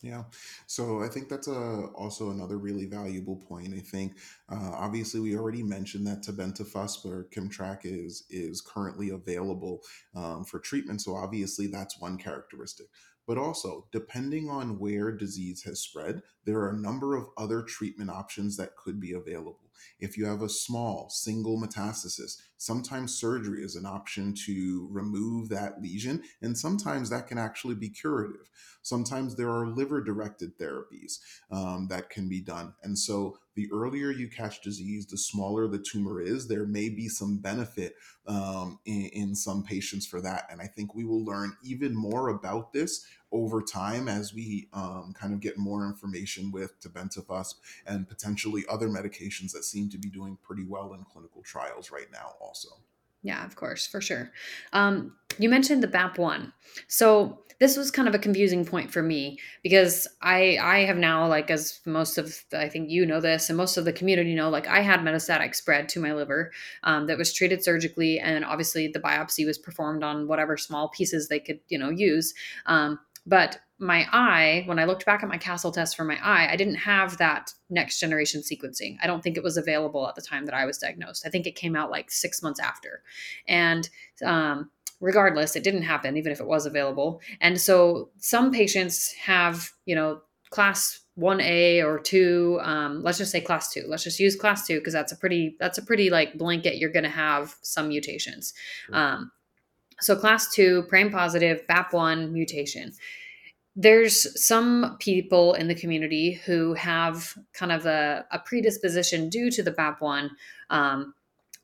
Yeah. 0.00 0.24
So 0.66 1.02
I 1.02 1.08
think 1.08 1.28
that's 1.28 1.48
a 1.48 1.86
also 1.94 2.30
another 2.30 2.56
really 2.56 2.86
valuable 2.86 3.34
point. 3.36 3.74
I 3.74 3.80
think 3.80 4.16
uh, 4.48 4.70
obviously 4.72 5.18
we 5.18 5.36
already 5.36 5.64
mentioned 5.64 6.06
that 6.06 6.22
tebentafusp 6.22 7.04
or 7.04 7.26
Kimtrak 7.34 7.80
is 7.82 8.24
is 8.30 8.60
currently 8.60 9.10
available 9.10 9.80
um, 10.14 10.44
for 10.44 10.60
treatment. 10.60 11.02
So 11.02 11.16
obviously 11.16 11.66
that's 11.66 12.00
one 12.00 12.16
characteristic. 12.16 12.86
but 13.28 13.36
also 13.38 13.86
depending 13.92 14.48
on 14.48 14.78
where 14.78 15.12
disease 15.12 15.62
has 15.64 15.80
spread, 15.80 16.22
there 16.46 16.58
are 16.60 16.70
a 16.70 16.76
number 16.76 17.14
of 17.14 17.28
other 17.36 17.62
treatment 17.62 18.08
options 18.10 18.56
that 18.56 18.74
could 18.76 18.98
be 18.98 19.12
available. 19.12 19.70
If 20.00 20.16
you 20.16 20.24
have 20.26 20.42
a 20.42 20.48
small 20.48 21.10
single 21.10 21.60
metastasis, 21.60 22.38
sometimes 22.58 23.14
surgery 23.14 23.62
is 23.62 23.76
an 23.76 23.86
option 23.86 24.34
to 24.46 24.86
remove 24.90 25.48
that 25.48 25.80
lesion, 25.80 26.22
and 26.42 26.56
sometimes 26.56 27.08
that 27.10 27.26
can 27.26 27.38
actually 27.38 27.74
be 27.74 27.88
curative. 27.88 28.50
Sometimes 28.82 29.36
there 29.36 29.50
are 29.50 29.66
liver 29.66 30.00
directed 30.00 30.58
therapies 30.58 31.18
um, 31.50 31.88
that 31.88 32.10
can 32.10 32.28
be 32.28 32.40
done. 32.40 32.74
And 32.82 32.98
so 32.98 33.38
the 33.54 33.68
earlier 33.72 34.10
you 34.10 34.28
catch 34.28 34.62
disease, 34.62 35.06
the 35.06 35.18
smaller 35.18 35.66
the 35.66 35.78
tumor 35.78 36.20
is. 36.20 36.46
There 36.46 36.64
may 36.64 36.88
be 36.88 37.08
some 37.08 37.38
benefit 37.38 37.96
um, 38.26 38.78
in, 38.86 39.10
in 39.12 39.34
some 39.34 39.64
patients 39.64 40.06
for 40.06 40.20
that. 40.20 40.46
And 40.50 40.60
I 40.60 40.66
think 40.66 40.94
we 40.94 41.04
will 41.04 41.24
learn 41.24 41.56
even 41.64 41.94
more 41.94 42.28
about 42.28 42.72
this 42.72 43.04
over 43.30 43.60
time 43.60 44.08
as 44.08 44.32
we 44.32 44.68
um, 44.72 45.12
kind 45.18 45.34
of 45.34 45.40
get 45.40 45.58
more 45.58 45.86
information 45.86 46.50
with 46.50 46.80
tebentafusp 46.80 47.54
and 47.86 48.08
potentially 48.08 48.64
other 48.70 48.88
medications 48.88 49.52
that 49.52 49.64
seem 49.64 49.90
to 49.90 49.98
be 49.98 50.08
doing 50.08 50.38
pretty 50.42 50.64
well 50.64 50.94
in 50.94 51.04
clinical 51.04 51.42
trials 51.42 51.90
right 51.90 52.10
now 52.12 52.32
also. 52.48 52.68
Yeah, 53.22 53.44
of 53.44 53.56
course, 53.56 53.86
for 53.86 54.00
sure. 54.00 54.32
Um, 54.72 55.14
you 55.38 55.48
mentioned 55.48 55.82
the 55.82 55.88
BAP1. 55.88 56.52
So 56.88 57.44
this 57.60 57.76
was 57.76 57.90
kind 57.90 58.06
of 58.06 58.14
a 58.14 58.18
confusing 58.18 58.64
point 58.64 58.90
for 58.90 59.02
me 59.02 59.38
because 59.62 60.06
I 60.22 60.58
I 60.62 60.78
have 60.84 60.96
now 60.96 61.26
like 61.26 61.50
as 61.50 61.80
most 61.84 62.16
of 62.16 62.32
I 62.52 62.68
think 62.68 62.88
you 62.88 63.04
know 63.04 63.20
this 63.20 63.50
and 63.50 63.56
most 63.56 63.76
of 63.76 63.84
the 63.84 63.92
community 63.92 64.34
know 64.34 64.48
like 64.48 64.68
I 64.68 64.80
had 64.80 65.00
metastatic 65.00 65.54
spread 65.56 65.88
to 65.90 66.00
my 66.00 66.12
liver 66.12 66.52
um, 66.84 67.06
that 67.08 67.18
was 67.18 67.32
treated 67.32 67.64
surgically 67.64 68.20
and 68.20 68.44
obviously 68.44 68.88
the 68.88 69.00
biopsy 69.00 69.44
was 69.44 69.58
performed 69.58 70.04
on 70.04 70.28
whatever 70.28 70.56
small 70.56 70.88
pieces 70.90 71.28
they 71.28 71.40
could 71.40 71.60
you 71.68 71.78
know 71.78 71.90
use. 71.90 72.32
Um, 72.66 73.00
but 73.28 73.58
my 73.78 74.08
eye, 74.10 74.64
when 74.66 74.78
I 74.78 74.84
looked 74.86 75.06
back 75.06 75.22
at 75.22 75.28
my 75.28 75.38
Castle 75.38 75.70
test 75.70 75.96
for 75.96 76.04
my 76.04 76.18
eye, 76.20 76.48
I 76.50 76.56
didn't 76.56 76.76
have 76.76 77.18
that 77.18 77.52
next 77.70 78.00
generation 78.00 78.40
sequencing. 78.40 78.96
I 79.02 79.06
don't 79.06 79.22
think 79.22 79.36
it 79.36 79.42
was 79.42 79.56
available 79.56 80.08
at 80.08 80.16
the 80.16 80.22
time 80.22 80.46
that 80.46 80.54
I 80.54 80.64
was 80.64 80.78
diagnosed. 80.78 81.24
I 81.24 81.30
think 81.30 81.46
it 81.46 81.54
came 81.54 81.76
out 81.76 81.90
like 81.90 82.10
six 82.10 82.42
months 82.42 82.58
after. 82.58 83.02
And 83.46 83.88
um, 84.24 84.70
regardless, 85.00 85.54
it 85.54 85.62
didn't 85.62 85.82
happen, 85.82 86.16
even 86.16 86.32
if 86.32 86.40
it 86.40 86.46
was 86.46 86.66
available. 86.66 87.20
And 87.40 87.60
so 87.60 88.10
some 88.18 88.50
patients 88.50 89.12
have, 89.12 89.70
you 89.84 89.94
know, 89.94 90.22
class 90.50 91.00
1A 91.18 91.84
or 91.84 91.98
2, 91.98 92.58
um, 92.62 93.02
let's 93.02 93.18
just 93.18 93.30
say 93.30 93.40
class 93.40 93.72
2. 93.72 93.84
Let's 93.86 94.04
just 94.04 94.18
use 94.18 94.34
class 94.34 94.66
2 94.66 94.78
because 94.78 94.94
that's 94.94 95.12
a 95.12 95.16
pretty, 95.16 95.56
that's 95.60 95.78
a 95.78 95.82
pretty 95.82 96.10
like 96.10 96.38
blanket. 96.38 96.78
You're 96.78 96.90
going 96.90 97.04
to 97.04 97.10
have 97.10 97.54
some 97.62 97.88
mutations. 97.88 98.54
Um, 98.92 99.30
so 100.00 100.16
class 100.16 100.52
2, 100.54 100.84
PRAME 100.88 101.10
positive, 101.10 101.62
BAP1 101.68 102.30
mutation 102.30 102.92
there's 103.80 104.44
some 104.44 104.96
people 104.98 105.54
in 105.54 105.68
the 105.68 105.74
community 105.74 106.32
who 106.44 106.74
have 106.74 107.38
kind 107.52 107.70
of 107.70 107.86
a, 107.86 108.26
a 108.32 108.40
predisposition 108.40 109.28
due 109.28 109.52
to 109.52 109.62
the 109.62 109.70
BAP1 109.70 110.30
um, 110.70 111.14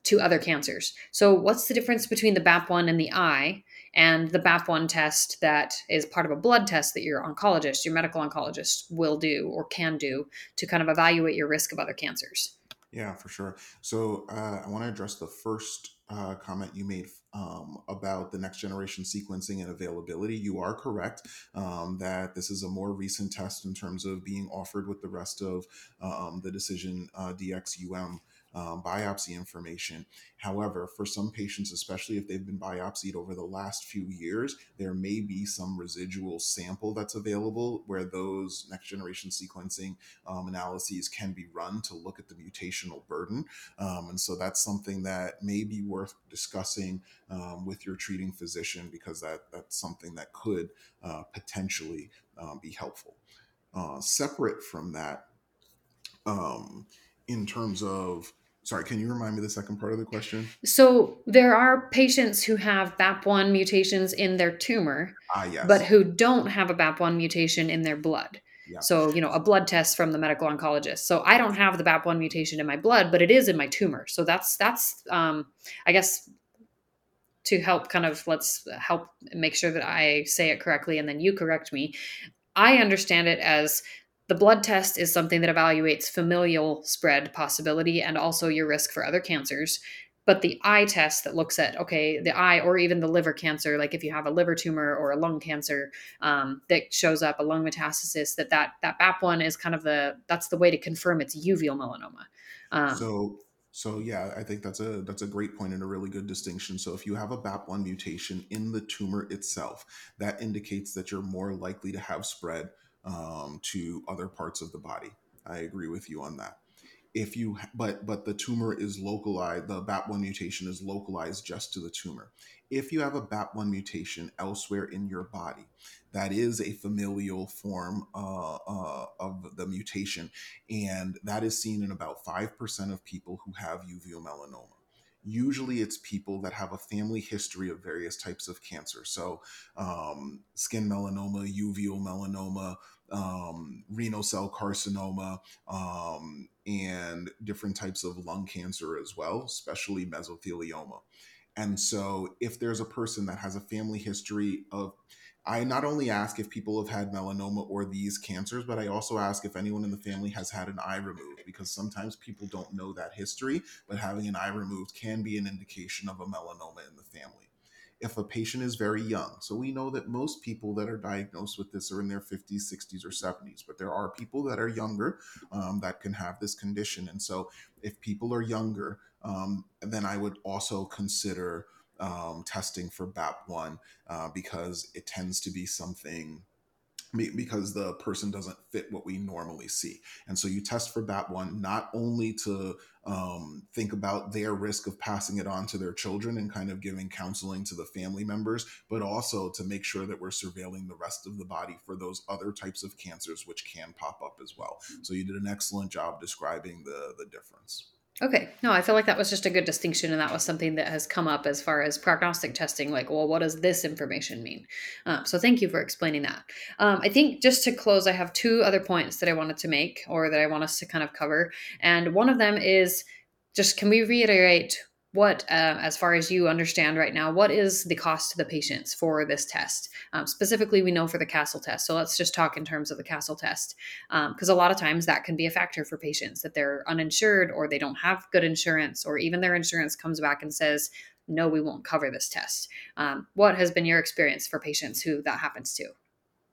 to 0.03 0.21
other 0.21 0.39
cancers. 0.39 0.93
So, 1.11 1.33
what's 1.33 1.67
the 1.67 1.73
difference 1.73 2.07
between 2.07 2.33
the 2.33 2.39
BAP1 2.39 2.89
and 2.89 2.97
the 2.97 3.11
eye 3.11 3.65
and 3.95 4.31
the 4.31 4.39
BAP1 4.39 4.87
test 4.87 5.41
that 5.41 5.73
is 5.89 6.05
part 6.05 6.25
of 6.25 6.31
a 6.31 6.37
blood 6.37 6.67
test 6.67 6.93
that 6.93 7.03
your 7.03 7.21
oncologist, 7.21 7.83
your 7.83 7.93
medical 7.93 8.21
oncologist, 8.21 8.85
will 8.89 9.17
do 9.17 9.51
or 9.53 9.65
can 9.65 9.97
do 9.97 10.27
to 10.55 10.65
kind 10.65 10.81
of 10.81 10.87
evaluate 10.87 11.35
your 11.35 11.49
risk 11.49 11.73
of 11.73 11.79
other 11.79 11.93
cancers? 11.93 12.55
Yeah, 12.93 13.13
for 13.15 13.27
sure. 13.27 13.57
So, 13.81 14.25
uh, 14.29 14.61
I 14.65 14.69
want 14.69 14.85
to 14.85 14.89
address 14.89 15.15
the 15.15 15.27
first 15.27 15.94
uh, 16.09 16.35
comment 16.35 16.71
you 16.73 16.85
made 16.85 17.07
um, 17.33 17.77
about 17.89 18.31
the 18.31 18.37
next 18.37 18.59
generation 18.59 19.03
sequencing 19.03 19.61
and 19.61 19.69
availability. 19.69 20.35
You 20.35 20.59
are 20.59 20.73
correct 20.73 21.27
um, 21.53 21.97
that 21.99 22.35
this 22.35 22.49
is 22.49 22.63
a 22.63 22.69
more 22.69 22.93
recent 22.93 23.31
test 23.31 23.65
in 23.65 23.73
terms 23.73 24.05
of 24.05 24.23
being 24.23 24.47
offered 24.51 24.87
with 24.87 25.01
the 25.01 25.07
rest 25.07 25.41
of 25.41 25.65
um, 26.01 26.41
the 26.43 26.51
Decision 26.51 27.09
uh, 27.15 27.33
DXUM 27.33 28.19
um, 28.55 28.81
biopsy 28.81 29.35
information. 29.35 30.05
However, 30.37 30.87
for 30.95 31.05
some 31.05 31.29
patients, 31.31 31.73
especially 31.73 32.17
if 32.17 32.27
they've 32.27 32.45
been 32.45 32.57
biopsied 32.57 33.15
over 33.15 33.35
the 33.35 33.43
last 33.43 33.83
few 33.83 34.07
years, 34.07 34.55
there 34.77 34.93
may 34.93 35.19
be 35.19 35.45
some 35.45 35.77
residual 35.77 36.39
sample 36.39 36.93
that's 36.93 37.15
available 37.15 37.83
where 37.85 38.05
those 38.05 38.67
next 38.71 38.87
generation 38.87 39.29
sequencing 39.29 39.97
um, 40.25 40.47
analyses 40.47 41.09
can 41.09 41.33
be 41.33 41.45
run 41.53 41.81
to 41.81 41.95
look 41.95 42.17
at 42.17 42.29
the 42.29 42.35
mutational 42.35 43.05
burden. 43.07 43.43
Um, 43.77 44.07
and 44.09 44.19
so 44.19 44.35
that's 44.35 44.63
something 44.63 45.03
that 45.03 45.43
may 45.43 45.65
be 45.65 45.81
worth 45.81 46.13
discussing 46.29 47.01
um, 47.29 47.65
with 47.65 47.85
your 47.85 47.97
treating 47.97 48.31
physician 48.31 48.89
because 48.91 49.19
that, 49.21 49.41
that's 49.51 49.77
something 49.77 50.15
that 50.15 50.31
could 50.31 50.69
uh, 51.03 51.23
potentially 51.33 52.09
um, 52.41 52.59
be 52.61 52.71
helpful. 52.71 53.15
Uh, 53.73 53.99
separate 53.99 54.63
from 54.63 54.93
that, 54.93 55.25
um, 56.25 56.85
in 57.27 57.45
terms 57.45 57.83
of 57.83 58.31
Sorry, 58.65 58.83
can 58.83 58.99
you 58.99 59.07
remind 59.07 59.35
me 59.35 59.43
the 59.43 59.49
second 59.49 59.77
part 59.77 59.93
of 59.93 59.99
the 59.99 60.05
question? 60.05 60.47
So 60.65 61.19
there 61.27 61.55
are 61.55 61.87
patients 61.91 62.43
who 62.43 62.55
have 62.55 62.97
BAP1 62.97 63.51
mutations 63.51 64.11
in 64.11 64.37
their 64.37 64.51
tumor, 64.51 65.13
ah, 65.35 65.45
yes. 65.45 65.65
but 65.67 65.83
who 65.83 66.03
don't 66.03 66.47
have 66.47 66.71
a 66.71 66.73
BAP1 66.73 67.15
mutation 67.15 67.69
in 67.69 67.83
their 67.83 67.95
blood. 67.95 68.41
Yeah. 68.67 68.79
So, 68.79 69.13
you 69.13 69.21
know, 69.21 69.29
a 69.29 69.39
blood 69.39 69.67
test 69.67 69.95
from 69.95 70.11
the 70.11 70.17
medical 70.17 70.47
oncologist. 70.47 70.99
So 70.99 71.21
I 71.25 71.37
don't 71.37 71.53
have 71.53 71.77
the 71.77 71.83
BAP1 71.83 72.17
mutation 72.17 72.59
in 72.59 72.65
my 72.65 72.75
blood, 72.75 73.11
but 73.11 73.21
it 73.21 73.29
is 73.29 73.47
in 73.47 73.55
my 73.55 73.67
tumor. 73.67 74.07
So 74.07 74.23
that's 74.23 74.57
that's 74.57 75.03
um 75.11 75.45
I 75.85 75.91
guess 75.91 76.27
to 77.43 77.61
help 77.61 77.89
kind 77.89 78.07
of 78.07 78.25
let's 78.25 78.67
help 78.79 79.09
make 79.33 79.53
sure 79.53 79.69
that 79.69 79.87
I 79.87 80.23
say 80.23 80.49
it 80.49 80.59
correctly 80.59 80.97
and 80.97 81.07
then 81.07 81.19
you 81.19 81.33
correct 81.33 81.71
me. 81.71 81.93
I 82.55 82.77
understand 82.77 83.27
it 83.27 83.37
as 83.37 83.83
the 84.27 84.35
blood 84.35 84.63
test 84.63 84.97
is 84.97 85.13
something 85.13 85.41
that 85.41 85.55
evaluates 85.55 86.09
familial 86.09 86.83
spread 86.83 87.33
possibility 87.33 88.01
and 88.01 88.17
also 88.17 88.47
your 88.47 88.67
risk 88.67 88.91
for 88.91 89.05
other 89.05 89.19
cancers. 89.19 89.79
But 90.25 90.41
the 90.41 90.59
eye 90.63 90.85
test 90.85 91.23
that 91.23 91.35
looks 91.35 91.59
at, 91.59 91.79
okay, 91.79 92.19
the 92.19 92.35
eye 92.35 92.59
or 92.59 92.79
even 92.79 92.99
the 92.99 93.07
liver 93.07 93.33
cancer, 93.33 93.77
like 93.77 93.93
if 93.93 94.03
you 94.03 94.11
have 94.11 94.25
a 94.25 94.31
liver 94.31 94.55
tumor 94.55 94.95
or 94.95 95.11
a 95.11 95.15
lung 95.15 95.39
cancer 95.39 95.91
um, 96.21 96.63
that 96.69 96.91
shows 96.91 97.21
up, 97.21 97.39
a 97.39 97.43
lung 97.43 97.63
metastasis, 97.63 98.35
that 98.35 98.49
that 98.49 98.71
that 98.81 98.99
BAP1 98.99 99.45
is 99.45 99.55
kind 99.55 99.75
of 99.75 99.83
the 99.83 100.17
that's 100.27 100.47
the 100.47 100.57
way 100.57 100.71
to 100.71 100.79
confirm 100.79 101.21
it's 101.21 101.37
uveal 101.37 101.77
melanoma. 101.77 102.25
Um, 102.71 102.95
so 102.95 103.39
so 103.69 103.99
yeah, 103.99 104.31
I 104.35 104.41
think 104.41 104.63
that's 104.63 104.79
a 104.79 105.01
that's 105.01 105.21
a 105.21 105.27
great 105.27 105.55
point 105.55 105.73
and 105.73 105.83
a 105.83 105.85
really 105.85 106.09
good 106.09 106.25
distinction. 106.25 106.79
So 106.79 106.95
if 106.95 107.05
you 107.05 107.13
have 107.13 107.31
a 107.31 107.37
BAP1 107.37 107.83
mutation 107.83 108.45
in 108.49 108.71
the 108.71 108.81
tumor 108.81 109.27
itself, 109.29 109.85
that 110.17 110.41
indicates 110.41 110.95
that 110.95 111.11
you're 111.11 111.21
more 111.21 111.53
likely 111.53 111.91
to 111.91 111.99
have 111.99 112.25
spread 112.25 112.69
um, 113.05 113.59
to 113.63 114.03
other 114.07 114.27
parts 114.27 114.61
of 114.61 114.71
the 114.71 114.77
body. 114.77 115.11
I 115.45 115.59
agree 115.59 115.87
with 115.87 116.09
you 116.09 116.21
on 116.21 116.37
that. 116.37 116.57
If 117.13 117.37
you, 117.37 117.57
but 117.73 118.05
but 118.05 118.25
the 118.25 118.33
tumor 118.33 118.77
is 118.77 118.99
localized. 118.99 119.69
The 119.69 119.81
BAP1 119.81 120.19
mutation 120.19 120.67
is 120.67 120.81
localized 120.81 121.45
just 121.45 121.71
to 121.73 121.79
the 121.79 121.89
tumor. 121.89 122.31
If 122.69 122.91
you 122.91 122.99
have 123.01 123.15
a 123.15 123.21
BAP1 123.21 123.69
mutation 123.69 124.31
elsewhere 124.37 124.85
in 124.85 125.07
your 125.07 125.23
body, 125.23 125.67
that 126.11 126.33
is 126.33 126.59
a 126.59 126.73
familial 126.73 127.47
form 127.47 128.07
uh, 128.13 128.55
uh, 128.55 129.05
of 129.19 129.55
the 129.55 129.65
mutation, 129.65 130.29
and 130.69 131.17
that 131.23 131.43
is 131.43 131.57
seen 131.57 131.83
in 131.83 131.91
about 131.91 132.25
five 132.25 132.57
percent 132.57 132.91
of 132.91 133.05
people 133.05 133.39
who 133.45 133.53
have 133.53 133.81
uveal 133.81 134.21
melanoma 134.21 134.75
usually 135.25 135.81
it's 135.81 135.97
people 135.97 136.39
that 136.41 136.53
have 136.53 136.71
a 136.71 136.77
family 136.77 137.19
history 137.19 137.69
of 137.69 137.83
various 137.83 138.15
types 138.15 138.47
of 138.47 138.63
cancer. 138.63 139.03
So, 139.03 139.41
um, 139.75 140.41
skin 140.53 140.87
melanoma, 140.87 141.51
uveal 141.51 141.99
melanoma, 141.99 142.75
um, 143.11 143.83
renal 143.89 144.23
cell 144.23 144.49
carcinoma, 144.49 145.39
um, 145.67 146.47
and 146.67 147.31
different 147.43 147.75
types 147.75 148.03
of 148.03 148.17
lung 148.17 148.45
cancer 148.45 148.97
as 148.97 149.17
well, 149.17 149.43
especially 149.45 150.05
mesothelioma. 150.05 151.01
And 151.57 151.79
so, 151.79 152.35
if 152.39 152.59
there's 152.59 152.79
a 152.79 152.85
person 152.85 153.25
that 153.25 153.39
has 153.39 153.55
a 153.55 153.61
family 153.61 153.99
history 153.99 154.65
of, 154.71 154.93
I 155.47 155.63
not 155.63 155.85
only 155.85 156.09
ask 156.09 156.39
if 156.39 156.49
people 156.49 156.83
have 156.83 156.93
had 156.93 157.11
melanoma 157.11 157.69
or 157.69 157.85
these 157.85 158.17
cancers, 158.17 158.63
but 158.65 158.79
I 158.79 158.87
also 158.87 159.17
ask 159.17 159.45
if 159.45 159.55
anyone 159.55 159.83
in 159.83 159.91
the 159.91 159.97
family 159.97 160.31
has 160.31 160.49
had 160.49 160.67
an 160.67 160.79
eye 160.83 160.97
removed 160.97 161.41
because 161.45 161.69
sometimes 161.71 162.15
people 162.15 162.47
don't 162.47 162.73
know 162.73 162.93
that 162.93 163.13
history, 163.13 163.61
but 163.87 163.97
having 163.97 164.27
an 164.27 164.35
eye 164.35 164.49
removed 164.49 164.95
can 164.95 165.21
be 165.21 165.37
an 165.37 165.45
indication 165.45 166.09
of 166.09 166.19
a 166.19 166.25
melanoma 166.25 166.87
in 166.89 166.95
the 166.95 167.03
family 167.03 167.45
if 168.01 168.17
a 168.17 168.23
patient 168.23 168.63
is 168.63 168.75
very 168.75 169.01
young. 169.01 169.37
So 169.39 169.55
we 169.55 169.71
know 169.71 169.89
that 169.91 170.07
most 170.07 170.41
people 170.41 170.73
that 170.75 170.89
are 170.89 170.97
diagnosed 170.97 171.57
with 171.57 171.71
this 171.71 171.91
are 171.91 172.01
in 172.01 172.07
their 172.07 172.19
50s, 172.19 172.71
60s, 172.73 173.05
or 173.05 173.09
70s, 173.09 173.63
but 173.65 173.77
there 173.77 173.93
are 173.93 174.09
people 174.09 174.43
that 174.43 174.59
are 174.59 174.67
younger 174.67 175.19
um, 175.51 175.79
that 175.81 176.01
can 176.01 176.13
have 176.13 176.39
this 176.39 176.55
condition. 176.55 177.07
And 177.07 177.21
so 177.21 177.49
if 177.81 177.99
people 178.01 178.33
are 178.33 178.41
younger, 178.41 178.99
um, 179.23 179.65
then 179.81 180.05
I 180.05 180.17
would 180.17 180.37
also 180.43 180.85
consider 180.85 181.67
um, 181.99 182.43
testing 182.45 182.89
for 182.89 183.07
BAP1 183.07 183.79
uh, 184.07 184.29
because 184.33 184.91
it 184.93 185.05
tends 185.07 185.39
to 185.41 185.51
be 185.51 185.65
something 185.65 186.41
because 187.35 187.73
the 187.73 187.93
person 187.93 188.31
doesn't 188.31 188.57
fit 188.71 188.91
what 188.91 189.05
we 189.05 189.17
normally 189.17 189.67
see. 189.67 190.01
And 190.27 190.37
so 190.37 190.47
you 190.47 190.61
test 190.61 190.93
for 190.93 191.03
BAP1 191.03 191.59
not 191.59 191.89
only 191.93 192.33
to 192.43 192.75
um, 193.05 193.63
think 193.73 193.93
about 193.93 194.33
their 194.33 194.53
risk 194.53 194.87
of 194.87 194.99
passing 194.99 195.37
it 195.37 195.47
on 195.47 195.67
to 195.67 195.77
their 195.77 195.93
children 195.93 196.37
and 196.37 196.51
kind 196.51 196.71
of 196.71 196.81
giving 196.81 197.07
counseling 197.07 197.63
to 197.65 197.75
the 197.75 197.85
family 197.85 198.23
members, 198.23 198.65
but 198.89 199.01
also 199.01 199.51
to 199.51 199.63
make 199.63 199.83
sure 199.83 200.05
that 200.05 200.19
we're 200.19 200.29
surveilling 200.29 200.87
the 200.87 200.97
rest 200.99 201.27
of 201.27 201.37
the 201.37 201.45
body 201.45 201.77
for 201.85 201.95
those 201.95 202.23
other 202.27 202.51
types 202.51 202.83
of 202.83 202.97
cancers 202.97 203.45
which 203.45 203.71
can 203.71 203.93
pop 203.97 204.21
up 204.23 204.37
as 204.43 204.57
well. 204.57 204.79
So 205.03 205.13
you 205.13 205.23
did 205.23 205.35
an 205.35 205.47
excellent 205.47 205.91
job 205.91 206.19
describing 206.19 206.83
the 206.83 207.13
the 207.17 207.25
difference. 207.25 207.91
Okay. 208.21 208.47
No, 208.63 208.71
I 208.71 208.81
feel 208.81 208.95
like 208.95 209.07
that 209.07 209.17
was 209.17 209.29
just 209.29 209.45
a 209.45 209.49
good 209.49 209.65
distinction. 209.65 210.13
And 210.13 210.21
that 210.21 210.31
was 210.31 210.41
something 210.41 210.75
that 210.75 210.87
has 210.87 211.05
come 211.05 211.27
up 211.27 211.45
as 211.45 211.61
far 211.61 211.81
as 211.81 211.97
prognostic 211.97 212.53
testing. 212.53 212.89
Like, 212.89 213.09
well, 213.09 213.27
what 213.27 213.39
does 213.39 213.59
this 213.59 213.83
information 213.83 214.41
mean? 214.41 214.65
Um, 215.05 215.25
so 215.25 215.37
thank 215.37 215.61
you 215.61 215.67
for 215.67 215.81
explaining 215.81 216.21
that. 216.21 216.43
Um, 216.79 217.01
I 217.03 217.09
think 217.09 217.41
just 217.41 217.65
to 217.65 217.73
close, 217.73 218.07
I 218.07 218.13
have 218.13 218.31
two 218.31 218.61
other 218.61 218.79
points 218.79 219.17
that 219.17 219.27
I 219.27 219.33
wanted 219.33 219.57
to 219.57 219.67
make 219.67 219.99
or 220.07 220.29
that 220.29 220.39
I 220.39 220.47
want 220.47 220.63
us 220.63 220.79
to 220.79 220.85
kind 220.85 221.03
of 221.03 221.11
cover. 221.11 221.51
And 221.81 222.13
one 222.13 222.29
of 222.29 222.37
them 222.37 222.55
is 222.55 223.03
just 223.53 223.75
can 223.75 223.89
we 223.89 224.03
reiterate 224.03 224.77
what, 225.15 225.43
uh, 225.49 225.79
as 225.81 225.97
far 225.97 226.13
as 226.13 226.29
you 226.29 226.47
understand 226.47 226.97
right 226.97 227.13
now, 227.13 227.31
what 227.31 227.49
is 227.49 227.85
the 227.85 227.95
cost 227.95 228.31
to 228.31 228.37
the 228.37 228.45
patients 228.45 228.93
for 228.93 229.25
this 229.25 229.45
test? 229.45 229.89
Um, 230.13 230.27
specifically, 230.27 230.83
we 230.83 230.91
know 230.91 231.07
for 231.07 231.17
the 231.17 231.25
Castle 231.25 231.59
test. 231.59 231.87
So 231.87 231.95
let's 231.95 232.17
just 232.17 232.35
talk 232.35 232.57
in 232.57 232.65
terms 232.65 232.91
of 232.91 232.97
the 232.97 233.03
Castle 233.03 233.35
test, 233.35 233.75
because 234.09 234.49
um, 234.49 234.55
a 234.55 234.57
lot 234.57 234.71
of 234.71 234.77
times 234.77 235.07
that 235.07 235.23
can 235.23 235.35
be 235.35 235.47
a 235.47 235.51
factor 235.51 235.83
for 235.83 235.97
patients 235.97 236.41
that 236.41 236.53
they're 236.53 236.83
uninsured 236.87 237.49
or 237.49 237.67
they 237.67 237.79
don't 237.79 237.95
have 237.95 238.27
good 238.31 238.43
insurance, 238.43 239.05
or 239.05 239.17
even 239.17 239.41
their 239.41 239.55
insurance 239.55 239.95
comes 239.95 240.21
back 240.21 240.43
and 240.43 240.53
says, 240.53 240.91
no, 241.27 241.47
we 241.47 241.61
won't 241.61 241.83
cover 241.83 242.11
this 242.11 242.29
test. 242.29 242.69
Um, 242.97 243.25
what 243.33 243.55
has 243.55 243.71
been 243.71 243.85
your 243.85 243.97
experience 243.97 244.45
for 244.45 244.59
patients 244.59 245.01
who 245.01 245.23
that 245.23 245.39
happens 245.39 245.73
to? 245.75 245.85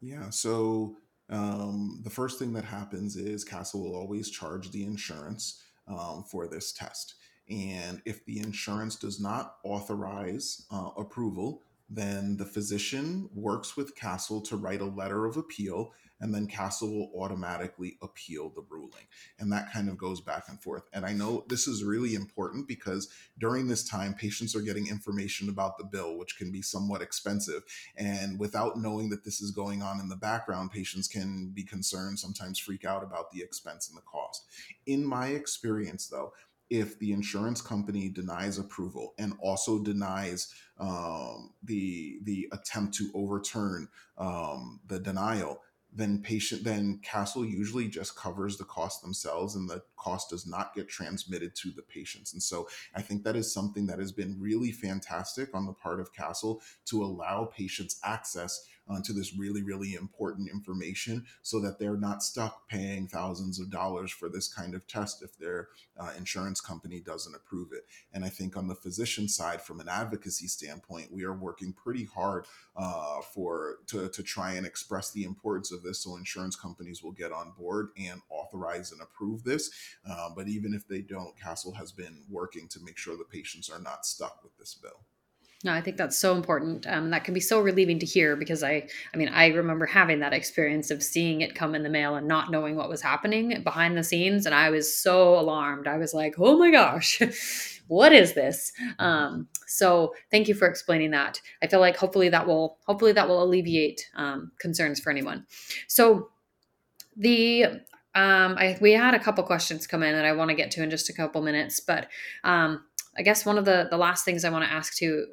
Yeah, 0.01 0.31
so 0.31 0.97
um, 1.29 2.01
the 2.05 2.11
first 2.11 2.39
thing 2.39 2.53
that 2.55 2.65
happens 2.65 3.17
is 3.17 3.45
Castle 3.45 3.83
will 3.83 3.95
always 3.95 4.31
charge 4.31 4.71
the 4.71 4.85
insurance 4.85 5.63
um, 5.89 6.25
for 6.31 6.47
this 6.47 6.73
test. 6.73 7.17
And 7.53 8.01
if 8.07 8.25
the 8.25 8.39
insurance 8.39 8.97
does 8.97 9.21
not 9.21 9.57
authorize 9.63 10.65
uh, 10.71 10.91
approval, 10.97 11.63
then 11.91 12.39
the 12.39 12.47
physician 12.47 13.29
works 13.35 13.77
with 13.77 13.95
Castle 13.95 14.41
to 14.43 14.57
write 14.57 14.81
a 14.81 14.87
letter 14.87 15.27
of 15.27 15.37
appeal, 15.37 15.93
and 16.19 16.35
then 16.35 16.47
Castle 16.47 16.89
will 16.89 17.13
automatically 17.21 17.99
appeal 18.01 18.49
the 18.49 18.65
ruling. 18.71 19.07
And 19.39 19.53
that 19.53 19.71
kind 19.71 19.91
of 19.91 19.99
goes 19.99 20.23
back 20.23 20.45
and 20.49 20.63
forth. 20.63 20.85
And 20.95 21.05
I 21.05 21.13
know 21.13 21.45
this 21.51 21.69
is 21.69 21.85
really 21.85 22.15
important 22.15 22.67
because 22.67 23.11
during 23.39 23.69
this 23.69 23.87
time, 23.87 24.15
patients 24.15 24.57
are 24.57 24.63
getting 24.63 24.87
information 24.87 25.51
about 25.51 25.77
the 25.77 25.85
bill, 25.85 26.17
which 26.17 26.39
can 26.39 26.51
be 26.51 26.63
somewhat 26.63 27.03
expensive. 27.03 27.65
And 27.97 28.39
without 28.39 28.79
knowing 28.79 29.11
that 29.11 29.25
this 29.25 29.43
is 29.43 29.51
going 29.51 29.83
on 29.83 30.01
in 30.01 30.09
the 30.09 30.17
background, 30.17 30.71
patients 30.71 31.09
can 31.09 31.51
be 31.53 31.65
concerned, 31.65 32.19
sometimes 32.19 32.59
freak 32.59 32.87
out 32.87 33.03
about 33.03 33.31
the 33.33 33.43
expense 33.43 33.89
and 33.89 33.99
the 33.99 34.03
cost. 34.03 34.47
In 34.87 35.05
my 35.05 35.27
experience, 35.27 36.07
though, 36.07 36.33
if 36.73 36.99
the 36.99 37.13
insurance 37.13 37.61
company 37.61 38.09
denies 38.09 38.59
approval 38.59 39.13
and 39.19 39.35
also 39.41 39.79
denies 39.79 40.55
um, 40.81 41.53
the 41.63 42.19
the 42.23 42.49
attempt 42.51 42.95
to 42.95 43.11
overturn 43.15 43.87
um, 44.17 44.81
the 44.87 44.99
denial, 44.99 45.61
then 45.93 46.23
patient 46.23 46.65
then 46.65 46.99
castle 47.03 47.45
usually 47.45 47.89
just 47.89 48.17
covers 48.17 48.57
the 48.57 48.65
cost 48.65 49.03
themselves 49.03 49.55
and 49.55 49.69
the 49.69 49.83
cost 49.99 50.31
does 50.31 50.47
not 50.47 50.75
get 50.75 50.89
transmitted 50.89 51.55
to 51.55 51.71
the 51.77 51.83
patients. 51.83 52.33
And 52.33 52.43
so 52.43 52.67
i 52.95 53.03
think 53.03 53.23
that 53.23 53.37
is 53.37 53.53
something 53.53 53.87
that 53.89 53.99
has 53.99 54.13
been 54.13 54.41
really 54.41 54.73
fantastic 54.73 55.51
on 55.55 55.67
the 55.67 55.75
part 55.75 56.01
of 56.01 56.15
castle 56.15 56.63
to 56.87 57.05
allow 57.05 57.45
patients 57.45 58.01
access 58.03 58.67
uh, 58.89 59.01
to 59.03 59.13
this 59.13 59.37
really, 59.37 59.63
really 59.63 59.95
important 59.95 60.49
information 60.49 61.25
so 61.43 61.61
that 61.61 61.79
they're 61.79 61.97
not 61.97 62.23
stuck 62.23 62.69
paying 62.69 63.07
thousands 63.07 63.61
of 63.61 63.71
dollars 63.71 64.11
for 64.11 64.29
this 64.29 64.53
kind 64.53 64.75
of 64.75 64.87
test 64.87 65.23
if 65.23 65.37
their 65.39 65.69
uh, 65.99 66.11
insurance 66.17 66.61
company 66.61 67.01
doesn't 67.01 67.35
approve 67.35 67.73
it. 67.73 67.87
And 68.13 68.25
I 68.25 68.29
think 68.29 68.57
on 68.57 68.69
the 68.69 68.75
physician 68.75 69.29
side, 69.29 69.63
from 69.63 69.81
an 69.81 69.89
advocacy 69.89 70.49
standpoint, 70.49 71.13
we 71.13 71.25
are 71.25 71.35
working 71.35 71.73
pretty 71.73 72.05
hard 72.05 72.47
uh, 72.77 73.21
for 73.35 73.77
to, 73.89 74.09
to 74.09 74.23
try 74.23 74.53
and 74.53 74.67
express 74.67 75.11
the 75.11 75.25
importance 75.25 75.73
of 75.73 75.83
this 75.83 76.01
so 76.01 76.17
insurance 76.17 76.57
companies 76.57 77.03
will 77.03 77.13
get 77.13 77.33
on 77.33 77.53
board 77.59 77.89
and 77.99 78.21
authorize 78.31 78.93
and 78.93 79.01
approve 79.01 79.45
this. 79.45 79.71
Uh, 80.09 80.29
but 80.35 80.49
even 80.49 80.75
if 80.75 80.87
they 80.89 81.01
don't, 81.01 81.39
Castle 81.39 81.75
has 81.75 81.93
been 81.93 82.23
working 82.31 82.69
to 82.69 82.81
make 82.81 82.99
sure 82.99 83.17
the 83.17 83.25
patients 83.25 83.71
are 83.71 83.81
not 83.81 84.07
stuck 84.07 84.43
with 84.43 84.57
this 84.59 84.75
bill. 84.75 85.05
No, 85.65 85.73
I 85.73 85.81
think 85.81 85.97
that's 85.97 86.19
so 86.19 86.35
important. 86.35 86.87
Um, 86.89 87.11
that 87.11 87.23
can 87.23 87.35
be 87.35 87.41
so 87.41 87.61
relieving 87.61 88.01
to 88.01 88.07
hear 88.07 88.35
because 88.35 88.65
I, 88.65 88.89
I 89.15 89.17
mean, 89.17 89.29
I 89.29 89.47
remember 89.49 89.87
having 89.87 90.19
that 90.19 90.33
experience 90.33 90.91
of 90.91 91.03
seeing 91.03 91.41
it 91.41 91.55
come 91.55 91.77
in 91.77 91.85
the 91.85 91.89
mail 91.89 92.17
and 92.17 92.27
not 92.27 92.51
knowing 92.51 92.75
what 92.75 92.89
was 92.89 93.01
happening 93.01 93.63
behind 93.63 93.97
the 93.97 94.03
scenes, 94.03 94.45
and 94.45 94.55
I 94.55 94.71
was 94.71 94.97
so 94.97 95.39
alarmed. 95.39 95.87
I 95.87 95.99
was 95.99 96.15
like, 96.15 96.35
"Oh 96.39 96.59
my 96.59 96.73
gosh, 96.73 97.23
what 97.87 98.13
is 98.13 98.33
this?" 98.35 98.73
Um, 98.99 99.47
so, 99.69 100.15
thank 100.33 100.49
you 100.49 100.55
for 100.55 100.67
explaining 100.67 101.13
that. 101.13 101.41
I 101.63 101.69
feel 101.69 101.81
like 101.81 101.97
hopefully 101.97 102.29
that 102.31 102.47
will, 102.47 102.79
hopefully 102.87 103.13
that 103.13 103.29
will 103.29 103.43
alleviate 103.43 104.11
um, 104.17 104.51
concerns 104.59 104.99
for 104.99 105.11
anyone. 105.11 105.47
So, 105.87 106.31
the 107.17 107.67
um, 108.15 108.57
I, 108.59 108.77
we 108.81 108.93
had 108.93 109.15
a 109.15 109.21
couple 109.21 109.45
questions 109.45 109.87
come 109.87 110.03
in 110.03 110.15
that 110.15 110.25
I 110.25 110.33
want 110.33 110.51
to 110.51 110.57
get 110.57 110.73
to 110.73 110.83
in 110.83 110.91
just 110.91 111.09
a 111.09 111.15
couple 111.15 111.41
minutes, 111.41 111.79
but 111.79 112.09
um, 112.43 112.83
I 113.17 113.23
guess 113.23 113.47
one 113.47 113.59
of 113.59 113.65
the 113.65 113.87
the 113.91 113.97
last 113.97 114.25
things 114.25 114.45
I 114.45 114.51
want 114.51 114.65
to 114.65 114.73
ask 114.73 114.97
to 114.97 115.27